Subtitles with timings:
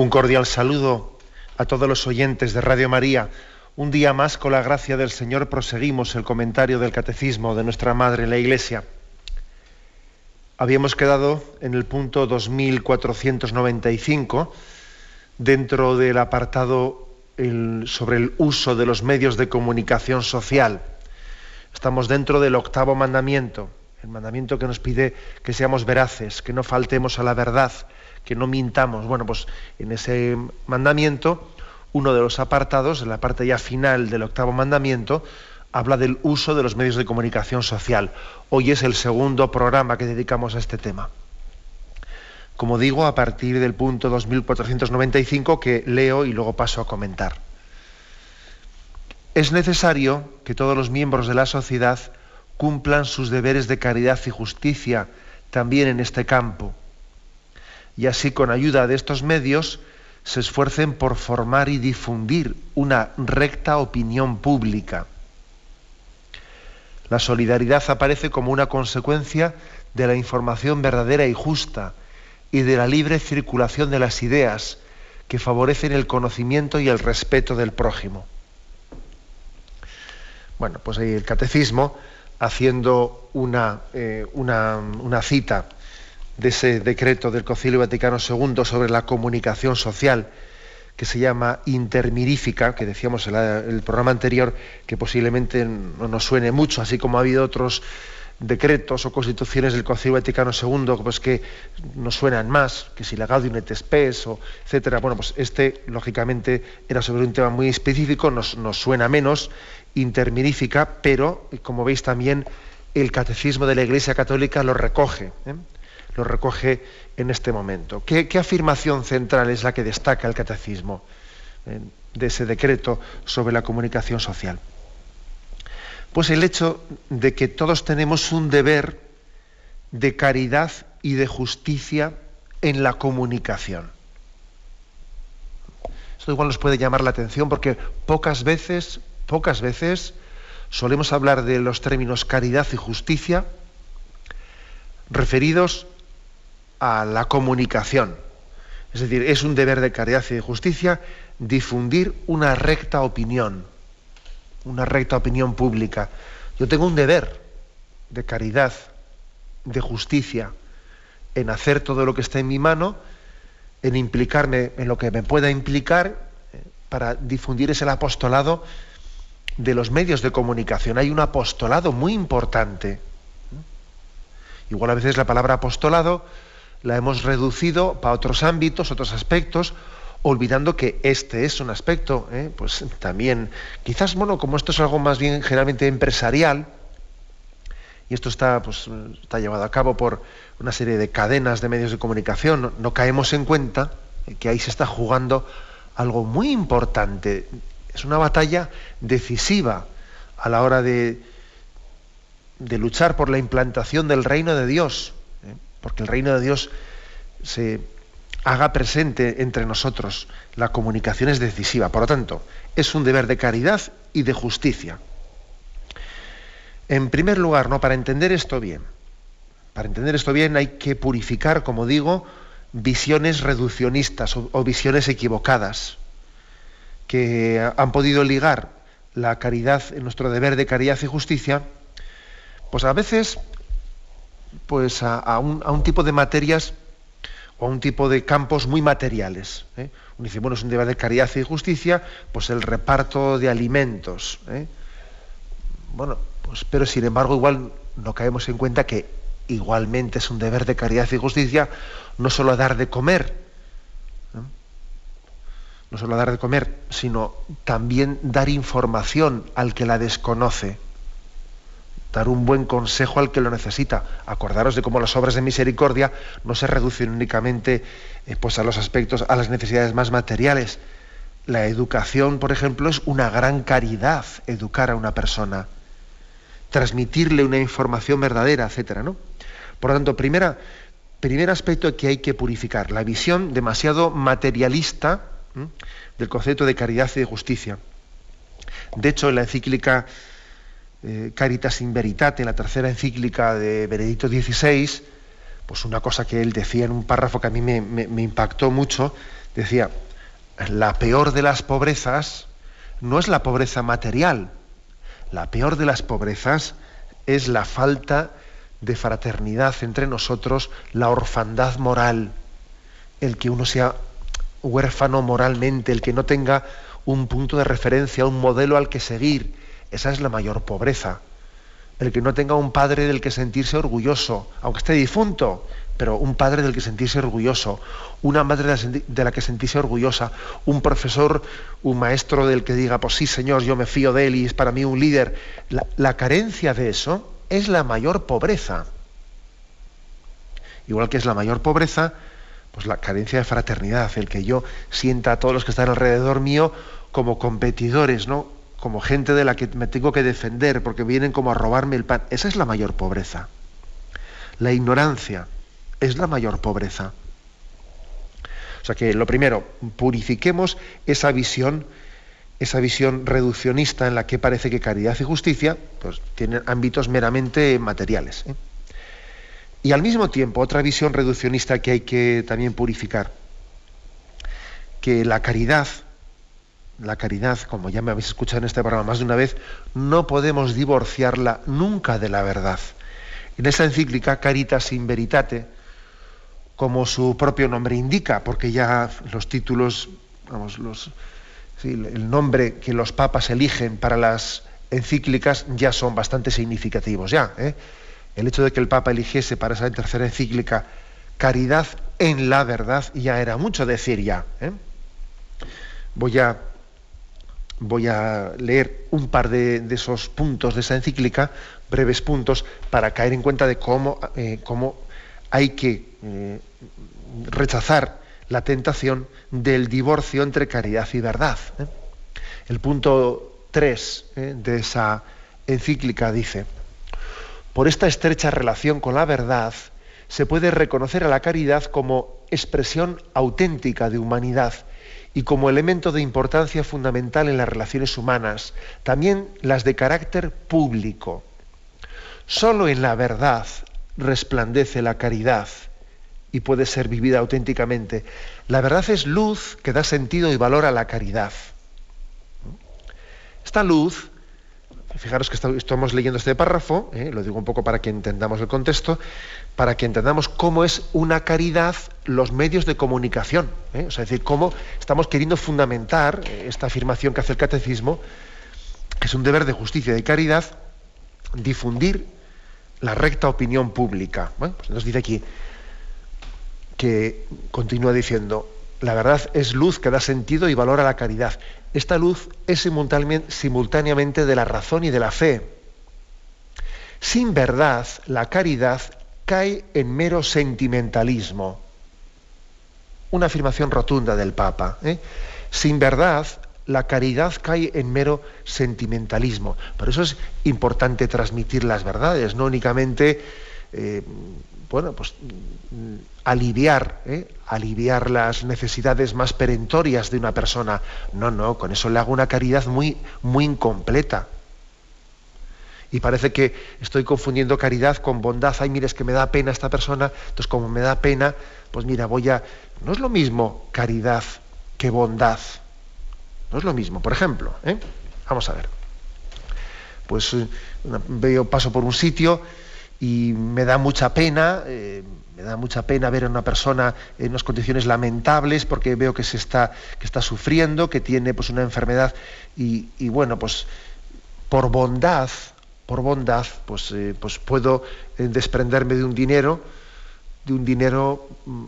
[0.00, 1.18] Un cordial saludo
[1.58, 3.28] a todos los oyentes de Radio María.
[3.76, 7.92] Un día más, con la gracia del Señor, proseguimos el comentario del Catecismo de nuestra
[7.92, 8.84] Madre en la Iglesia.
[10.56, 14.54] Habíamos quedado en el punto 2495,
[15.36, 17.06] dentro del apartado
[17.84, 20.80] sobre el uso de los medios de comunicación social.
[21.74, 23.68] Estamos dentro del octavo mandamiento,
[24.02, 27.72] el mandamiento que nos pide que seamos veraces, que no faltemos a la verdad,
[28.24, 29.06] que no mintamos.
[29.06, 29.46] Bueno, pues
[29.78, 31.50] en ese mandamiento,
[31.92, 35.24] uno de los apartados, en la parte ya final del octavo mandamiento,
[35.72, 38.12] habla del uso de los medios de comunicación social.
[38.48, 41.10] Hoy es el segundo programa que dedicamos a este tema.
[42.56, 47.36] Como digo, a partir del punto 2495 que leo y luego paso a comentar.
[49.34, 51.98] Es necesario que todos los miembros de la sociedad
[52.56, 55.08] cumplan sus deberes de caridad y justicia
[55.50, 56.74] también en este campo
[58.00, 59.78] y así con ayuda de estos medios
[60.24, 65.06] se esfuercen por formar y difundir una recta opinión pública.
[67.10, 69.54] La solidaridad aparece como una consecuencia
[69.92, 71.92] de la información verdadera y justa
[72.50, 74.78] y de la libre circulación de las ideas
[75.28, 78.24] que favorecen el conocimiento y el respeto del prójimo.
[80.58, 81.98] Bueno, pues ahí el catecismo
[82.38, 85.66] haciendo una, eh, una, una cita
[86.36, 90.28] de ese decreto del Concilio Vaticano II sobre la comunicación social,
[90.96, 94.54] que se llama intermirífica, que decíamos en el programa anterior,
[94.86, 97.82] que posiblemente no nos suene mucho, así como ha habido otros
[98.40, 101.42] decretos o constituciones del Concilio Vaticano II pues que
[101.94, 104.98] nos suenan más, que si la Gaudium et Spes, o etcétera.
[104.98, 109.50] Bueno, pues este, lógicamente, era sobre un tema muy específico, nos, suena menos,
[109.94, 112.46] intermirífica, pero, como veis también,
[112.94, 115.32] el Catecismo de la Iglesia Católica lo recoge.
[115.46, 115.54] ¿eh?
[116.16, 116.84] Lo recoge
[117.16, 118.02] en este momento.
[118.04, 121.04] ¿Qué, afirmación central es la que destaca el catecismo
[121.66, 121.80] eh,
[122.14, 124.58] de ese decreto sobre la comunicación social?
[126.12, 128.98] Pues el hecho de que todos tenemos un deber
[129.92, 130.72] de caridad
[131.02, 132.14] y de justicia
[132.62, 133.90] en la comunicación.
[136.18, 140.14] Esto igual nos puede llamar la atención porque pocas veces, pocas veces
[140.68, 143.46] solemos hablar de los términos caridad y justicia
[145.10, 145.86] referidos
[146.80, 148.16] a la comunicación.
[148.92, 151.00] Es decir, es un deber de caridad y de justicia
[151.38, 153.64] difundir una recta opinión,
[154.64, 156.08] una recta opinión pública.
[156.58, 157.40] Yo tengo un deber
[158.08, 158.72] de caridad,
[159.64, 160.52] de justicia,
[161.34, 162.96] en hacer todo lo que está en mi mano,
[163.82, 168.64] en implicarme en lo que me pueda implicar eh, para difundir ese apostolado
[169.56, 170.98] de los medios de comunicación.
[170.98, 173.00] Hay un apostolado muy importante.
[174.70, 176.24] Igual a veces la palabra apostolado
[176.82, 179.74] la hemos reducido para otros ámbitos, otros aspectos,
[180.22, 182.50] olvidando que este es un aspecto, ¿eh?
[182.54, 183.50] pues también,
[183.82, 186.66] quizás, bueno, como esto es algo más bien generalmente empresarial,
[188.08, 188.88] y esto está, pues,
[189.22, 190.22] está llevado a cabo por
[190.58, 193.92] una serie de cadenas de medios de comunicación, no, caemos en cuenta
[194.38, 195.48] que ahí se está jugando
[195.94, 197.48] algo muy importante.
[197.94, 198.68] Es una batalla
[199.00, 199.86] decisiva
[200.36, 201.22] a la hora de,
[202.58, 205.14] de luchar por la implantación del reino de Dios
[205.80, 206.70] porque el reino de Dios
[207.42, 207.80] se
[208.44, 210.28] haga presente entre nosotros.
[210.56, 212.42] La comunicación es decisiva, por lo tanto,
[212.76, 213.80] es un deber de caridad
[214.12, 214.98] y de justicia.
[216.88, 217.80] En primer lugar, ¿no?
[217.80, 218.82] para entender esto bien,
[219.72, 222.26] para entender esto bien hay que purificar, como digo,
[222.72, 225.98] visiones reduccionistas o, o visiones equivocadas
[227.06, 228.68] que han podido ligar
[229.14, 231.62] la caridad, nuestro deber de caridad y justicia,
[232.70, 233.38] pues a veces
[234.66, 236.74] pues a, un, tipo de materias
[237.58, 239.66] o a un tipo de campos muy materiales.
[239.76, 239.90] ¿eh?
[240.18, 242.02] Uno dice, bueno, es un deber de caridad y justicia,
[242.32, 244.40] pues el reparto de alimentos.
[244.48, 244.66] ¿eh?
[245.94, 249.06] Bueno, pues, pero sin embargo, igual no caemos en cuenta que
[249.48, 251.68] igualmente es un deber de caridad y justicia
[252.18, 253.34] no solo dar de comer,
[255.90, 260.78] no solo dar de comer, sino también dar información al que la desconoce
[262.12, 264.04] dar un buen consejo al que lo necesita.
[264.26, 266.12] Acordaros de cómo las obras de misericordia
[266.44, 267.84] no se reducen únicamente
[268.26, 270.78] eh, pues a los aspectos, a las necesidades más materiales.
[271.46, 275.66] La educación, por ejemplo, es una gran caridad educar a una persona,
[276.70, 279.16] transmitirle una información verdadera, etcétera, ¿no?
[279.78, 280.58] Por lo tanto, primera,
[281.20, 285.22] primer aspecto que hay que purificar, la visión demasiado materialista
[286.18, 287.78] del concepto de caridad y de justicia.
[288.96, 290.06] De hecho, en la encíclica
[291.02, 295.02] eh, Caritas in Veritate, en la tercera encíclica de Benedicto XVI,
[295.66, 299.14] pues una cosa que él decía en un párrafo que a mí me, impactó mucho,
[299.54, 299.90] decía,
[300.68, 302.48] la peor de las pobrezas
[303.00, 304.50] no es la pobreza material,
[305.30, 306.74] la peor de las pobrezas
[307.26, 308.30] es la falta
[308.80, 312.32] de fraternidad entre nosotros, la orfandad moral,
[313.20, 313.94] el que uno sea
[314.62, 316.64] huérfano moralmente, el que no tenga
[317.04, 319.54] un punto de referencia, un modelo al que seguir.
[319.90, 321.20] Esa es la mayor pobreza.
[321.98, 325.66] El que no tenga un padre del que sentirse orgulloso, aunque esté difunto,
[325.96, 327.78] pero un padre del que sentirse orgulloso,
[328.22, 328.74] una madre
[329.06, 330.32] de la que sentirse orgullosa,
[330.64, 331.42] un profesor,
[331.82, 334.54] un maestro del que diga, pues sí, señor, yo me fío de él y es
[334.54, 335.34] para mí un líder.
[335.68, 338.86] La, la carencia de eso es la mayor pobreza.
[340.88, 342.14] Igual que es la mayor pobreza
[342.72, 346.40] pues la carencia de fraternidad, el que yo sienta a todos los que están alrededor
[346.40, 346.72] mío
[347.12, 348.46] como competidores, ¿no?
[348.80, 352.04] Como gente de la que me tengo que defender porque vienen como a robarme el
[352.04, 352.22] pan.
[352.30, 353.48] Esa es la mayor pobreza.
[354.58, 355.46] La ignorancia
[356.00, 357.12] es la mayor pobreza.
[358.82, 359.66] O sea que lo primero,
[359.96, 361.86] purifiquemos esa visión,
[362.58, 367.78] esa visión reduccionista en la que parece que caridad y justicia pues, tienen ámbitos meramente
[367.78, 368.44] materiales.
[368.46, 368.54] ¿eh?
[369.82, 373.32] Y al mismo tiempo, otra visión reduccionista que hay que también purificar,
[375.00, 375.88] que la caridad,
[377.02, 379.56] la caridad, como ya me habéis escuchado en este programa más de una vez,
[379.94, 382.80] no podemos divorciarla nunca de la verdad.
[383.58, 385.66] En esa encíclica, Caritas in Veritate,
[386.76, 390.08] como su propio nombre indica, porque ya los títulos,
[390.50, 391.10] vamos, los,
[391.84, 397.52] el nombre que los papas eligen para las encíclicas ya son bastante significativos, ya.
[397.58, 397.74] ¿eh?
[398.36, 400.86] el hecho de que el Papa eligiese para esa tercera encíclica
[401.36, 401.86] caridad
[402.18, 404.44] en la verdad ya era mucho decir ya.
[404.60, 404.72] ¿eh?
[406.14, 406.58] Voy, a,
[407.80, 411.50] voy a leer un par de, esos puntos de esa encíclica,
[411.90, 414.96] breves puntos, para caer en cuenta de cómo, eh, cómo
[415.50, 416.60] hay que eh,
[417.46, 421.58] rechazar la tentación del divorcio entre caridad y verdad.
[422.68, 424.24] El punto 3
[424.56, 425.22] de esa
[425.66, 426.66] encíclica dice,
[427.72, 429.72] por esta estrecha relación con la verdad,
[430.28, 434.74] se puede reconocer a la caridad como expresión auténtica de humanidad
[435.34, 441.42] y como elemento de importancia fundamental en las relaciones humanas, también las de carácter público.
[442.46, 443.66] Solo en la verdad
[444.16, 445.68] resplandece la caridad
[446.52, 448.24] y puede ser vivida auténticamente.
[448.66, 451.52] La verdad es luz que da sentido y valor a la caridad.
[453.64, 454.30] Esta luz
[455.16, 458.68] Fijaros que estamos leyendo este párrafo, eh, lo digo un poco para que entendamos el
[458.68, 459.18] contexto,
[459.80, 461.96] para que entendamos cómo es una caridad
[462.26, 463.70] los medios de comunicación.
[463.94, 468.20] Eh, es decir, cómo estamos queriendo fundamentar eh, esta afirmación que hace el catecismo,
[469.18, 470.66] que es un deber de justicia y de caridad,
[471.54, 472.26] difundir
[473.00, 474.52] la recta opinión pública.
[474.58, 475.42] Pues nos dice aquí
[476.98, 478.68] que continúa diciendo,
[479.00, 481.58] la verdad es luz que da sentido y valor a la caridad.
[481.94, 482.86] Esta luz es
[483.48, 485.66] simultáneamente de la razón y de la fe.
[487.18, 489.00] Sin verdad, la caridad
[489.44, 491.80] cae en mero sentimentalismo.
[493.30, 494.98] Una afirmación rotunda del Papa.
[495.02, 495.18] ¿eh?
[495.70, 496.46] Sin verdad,
[496.86, 499.76] la caridad cae en mero sentimentalismo.
[499.96, 503.40] Por eso es importante transmitir las verdades, no únicamente
[503.92, 504.22] eh,
[504.90, 505.34] bueno, pues,
[506.44, 507.46] aliviar, ¿eh?
[507.66, 511.00] aliviar las necesidades más perentorias de una persona.
[511.32, 514.48] No, no, con eso le hago una caridad muy, muy incompleta.
[516.12, 518.74] Y parece que estoy confundiendo caridad con bondad.
[518.80, 521.54] Ay, mire, es que me da pena esta persona, entonces como me da pena,
[521.90, 522.62] pues mira, voy a...
[523.04, 524.44] No es lo mismo caridad
[524.98, 525.58] que bondad.
[526.72, 527.20] No es lo mismo.
[527.20, 527.96] Por ejemplo, ¿eh?
[528.48, 528.88] vamos a ver.
[530.26, 530.66] Pues eh,
[531.28, 532.60] veo, paso por un sitio
[533.18, 535.22] y me da mucha pena, eh,
[535.56, 539.42] me da mucha pena ver a una persona en unas condiciones lamentables porque veo que
[539.42, 542.34] se está, que está sufriendo, que tiene pues una enfermedad
[542.76, 543.86] y, bueno, pues
[544.68, 545.50] por bondad,
[546.10, 548.02] por bondad, pues, eh, pues puedo
[548.36, 549.80] eh, desprenderme de un dinero,
[550.64, 551.84] de un dinero mm,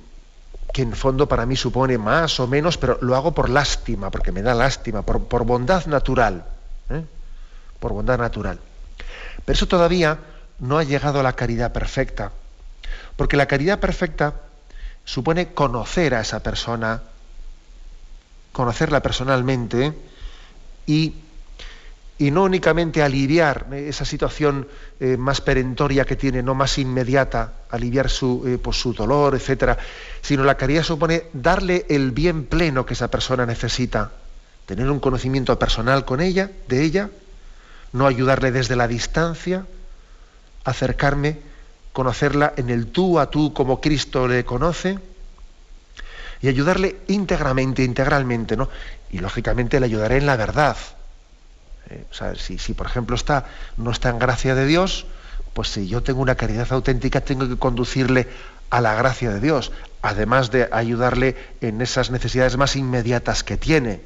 [0.73, 4.31] que en fondo para mí supone más o menos, pero lo hago por lástima, porque
[4.31, 6.45] me da lástima, por, por bondad natural,
[7.81, 8.61] por bondad natural.
[9.45, 10.17] Pero eso todavía
[10.61, 12.31] no ha llegado a la caridad perfecta,
[13.17, 14.35] porque la caridad perfecta
[15.05, 17.03] supone conocer a esa persona,
[18.53, 19.93] conocerla personalmente
[20.87, 21.13] y,
[22.23, 24.69] y no únicamente aliviar esa situación
[25.01, 29.77] eh, más perentoria que tiene, no más inmediata, aliviar su, eh, pues su dolor, etcétera,
[30.21, 34.13] sino la caridad supone darle el bien pleno que esa persona necesita,
[34.67, 37.11] tener un conocimiento personal con ella, de ella,
[37.93, 39.67] no ayudarle desde la distancia,
[40.63, 41.41] acercarme,
[41.93, 44.97] conocerla en el tú a tú como Cristo le conoce
[46.41, 48.69] y ayudarle íntegramente, integralmente, ¿no?
[49.11, 50.77] Y lógicamente le ayudaré en la verdad.
[51.93, 53.47] Eh, o sea, si, si, por ejemplo está,
[53.77, 55.07] no está en gracia de Dios,
[55.53, 58.29] pues si yo tengo una caridad auténtica, tengo que conducirle
[58.71, 59.71] a la gracia de Dios,
[60.01, 64.01] además de ayudarle en esas necesidades más inmediatas que tiene.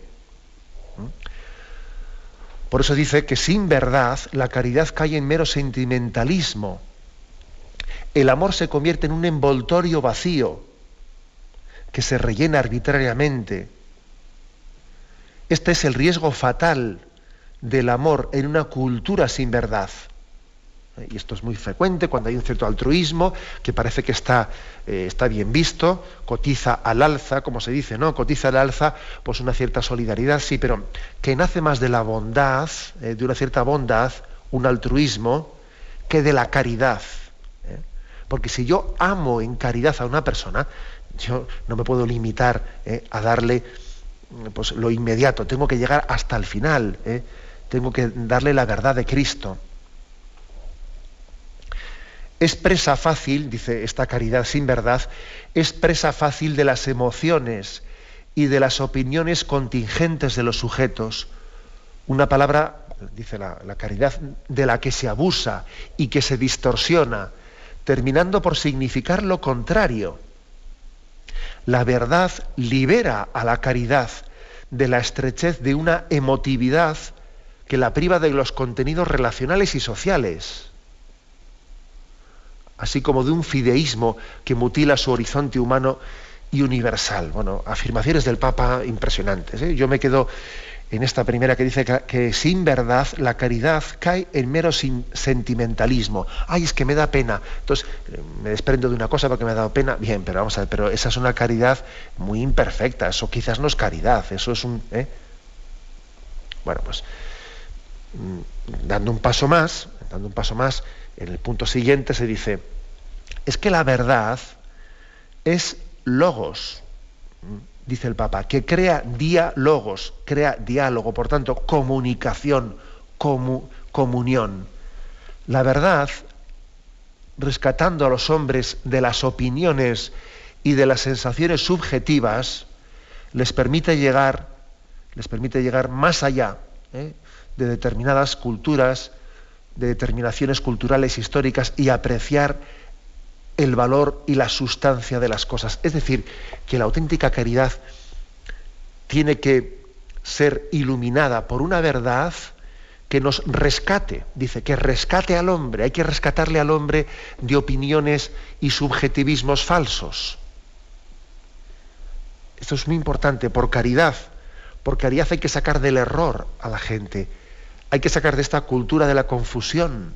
[2.69, 6.81] Por eso dice que sin verdad la caridad cae en mero sentimentalismo.
[8.13, 10.65] El amor se convierte en un envoltorio vacío
[11.93, 13.69] que se rellena arbitrariamente.
[15.49, 16.99] Este es el riesgo fatal
[17.61, 19.91] del amor en una cultura sin verdad.
[21.11, 24.49] Y esto es muy frecuente cuando hay un cierto altruismo que parece que está,
[24.87, 28.15] eh, está bien visto, cotiza al alza, como se dice, ¿no?
[28.15, 30.85] Cotiza al alza, pues una cierta solidaridad, sí, pero
[31.21, 32.71] que nace más de la bondad,
[33.03, 34.11] eh, de una cierta bondad,
[34.51, 35.55] un altruismo,
[36.09, 37.03] que de la caridad.
[37.65, 37.79] ¿eh?
[38.27, 40.67] Porque si yo amo en caridad a una persona,
[41.19, 42.63] yo no me puedo limitar
[43.11, 43.65] a darle
[44.53, 46.99] pues, lo inmediato, tengo que llegar hasta el final,
[47.69, 49.59] tengo que darle la verdad de Cristo.
[52.39, 55.09] Es presa fácil, dice esta caridad sin verdad,
[55.55, 57.83] es presa fácil de las emociones
[58.35, 61.29] y de las opiniones contingentes de los sujetos.
[62.07, 65.65] Una palabra, dice la, la caridad, de la que se abusa
[65.97, 67.31] y que se distorsiona,
[67.85, 70.19] terminando por significar lo contrario.
[71.65, 74.11] La verdad libera a la caridad
[74.71, 76.99] de la estrechez de una emotividad
[77.67, 80.71] que la priva de los contenidos relacionales y sociales
[82.79, 85.99] así como de un fideísmo que mutila su horizonte humano
[86.51, 87.31] y universal.
[87.33, 89.61] Bueno, afirmaciones del Papa impresionantes.
[89.63, 89.75] ¿eh?
[89.75, 90.29] Yo me quedo
[90.91, 96.27] en esta primera que dice que, sin verdad la caridad cae en mero sentimentalismo.
[96.47, 97.41] Ay, es que me da pena.
[97.61, 99.97] Entonces, eh, me desprendo de una cosa porque me ha dado pena.
[99.97, 101.85] Bien, pero vamos a ver, pero esa es una caridad
[102.19, 103.09] muy imperfecta.
[103.09, 104.83] Eso quizás no es caridad, eso es un...
[104.93, 105.07] ¿eh?
[106.65, 107.03] Bueno, pues
[108.87, 110.83] dando un paso más, dando un paso más,
[111.17, 112.61] en el punto siguiente se dice,
[113.45, 114.39] es que la verdad
[115.45, 116.83] es logos,
[117.87, 122.77] dice el Papa, que crea diálogos, crea diálogo, por tanto, comunicación,
[123.93, 124.67] comunión.
[125.47, 126.11] La verdad,
[127.39, 130.13] rescatando a los hombres de las opiniones
[130.63, 132.67] y de las sensaciones subjetivas,
[133.33, 134.49] les permite llegar,
[135.15, 136.59] les permite llegar más allá
[136.93, 137.13] ¿eh?
[137.57, 139.13] De determinadas culturas,
[139.77, 142.59] de determinaciones culturales históricas y apreciar
[143.57, 145.79] el valor y la sustancia de las cosas.
[145.83, 146.25] Es decir,
[146.67, 147.73] que la auténtica caridad
[149.07, 149.85] tiene que
[150.23, 152.35] ser iluminada por una verdad
[153.09, 157.07] que nos rescate, dice, que rescate al hombre, hay que rescatarle al hombre
[157.41, 160.39] de opiniones y subjetivismos falsos.
[162.59, 164.17] Esto es muy importante, por caridad,
[164.83, 167.29] por caridad hay que sacar del error a la gente,
[167.91, 170.13] hay que sacar de esta cultura de la confusión,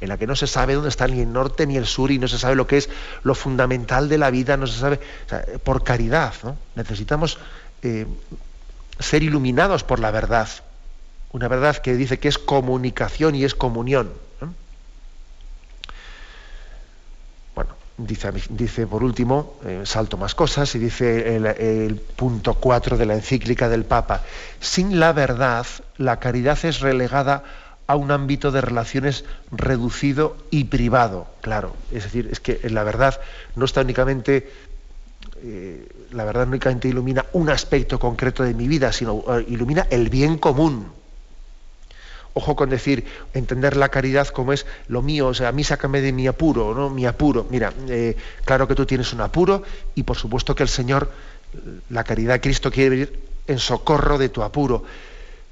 [0.00, 2.18] en la que no se sabe dónde está ni el norte ni el sur y
[2.18, 2.88] no se sabe lo que es
[3.22, 5.00] lo fundamental de la vida, no se sabe,
[5.62, 6.34] por caridad,
[6.74, 7.38] necesitamos
[7.82, 8.06] eh,
[8.98, 10.48] ser iluminados por la verdad,
[11.30, 14.12] una verdad que dice que es comunicación y es comunión.
[17.98, 23.68] Dice, por último, eh, salto más cosas, y dice el, punto 4 de la encíclica
[23.68, 24.22] del Papa,
[24.60, 25.66] sin la verdad,
[25.98, 27.44] la caridad es relegada
[27.86, 31.76] a un ámbito de relaciones reducido y privado, claro.
[31.92, 33.20] Es decir, es que la verdad
[33.56, 34.50] no está únicamente,
[35.42, 40.08] eh, la verdad únicamente ilumina un aspecto concreto de mi vida, sino eh, ilumina el
[40.08, 41.01] bien común.
[42.34, 46.00] Ojo con decir, entender la caridad como es lo mío, o sea, a mí sácame
[46.00, 46.88] de mi apuro, ¿no?
[46.88, 47.46] Mi apuro.
[47.50, 49.62] Mira, eh, claro que tú tienes un apuro
[49.94, 51.10] y por supuesto que el Señor,
[51.90, 54.82] la caridad de Cristo quiere venir en socorro de tu apuro.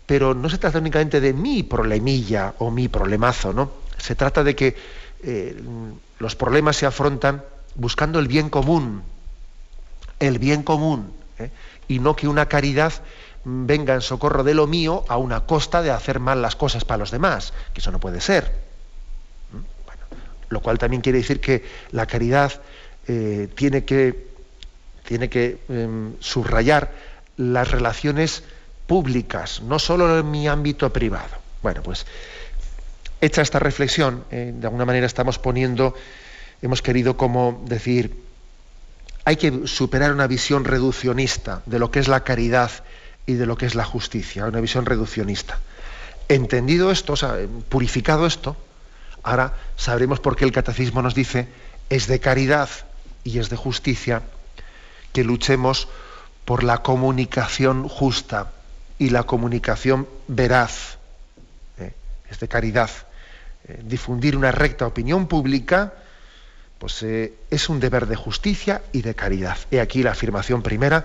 [0.06, 3.70] Pero no se trata únicamente de mi problemilla o mi problemazo, ¿no?
[3.98, 4.74] Se trata de que
[5.22, 5.54] eh,
[6.18, 7.44] los problemas se afrontan
[7.74, 9.02] buscando el bien común,
[10.18, 11.50] el bien común, ¿eh?
[11.88, 12.92] y no que una caridad
[13.44, 16.98] venga en socorro de lo mío a una costa de hacer mal las cosas para
[16.98, 18.70] los demás, que eso no puede ser.
[19.52, 20.50] ¿Mm?
[20.50, 22.52] lo cual también quiere decir que la caridad
[23.06, 24.28] eh, tiene que,
[25.04, 26.92] tiene que em, subrayar
[27.36, 28.42] las relaciones
[28.86, 31.36] públicas, no solo en mi ámbito privado.
[31.62, 32.06] Bueno, pues
[33.20, 35.94] hecha esta reflexión, eh, de alguna manera estamos poniendo,
[36.60, 38.22] hemos querido como decir,
[39.24, 42.70] hay que superar una visión reduccionista de lo que es la caridad
[43.30, 45.58] y de lo que es la justicia, una visión reduccionista.
[46.28, 47.14] Entendido esto,
[47.68, 48.56] purificado esto,
[49.22, 51.48] ahora sabremos por qué el catecismo nos dice
[51.88, 52.68] es de caridad
[53.24, 54.22] y es de justicia
[55.12, 55.88] que luchemos
[56.44, 58.52] por la comunicación justa
[58.98, 60.98] y la comunicación veraz.
[61.78, 61.92] ¿eh?
[62.30, 62.90] Es de caridad.
[63.66, 65.94] Eh, difundir una recta opinión pública
[66.80, 69.58] pues eh, es un deber de justicia y de caridad.
[69.70, 71.04] He aquí la afirmación primera.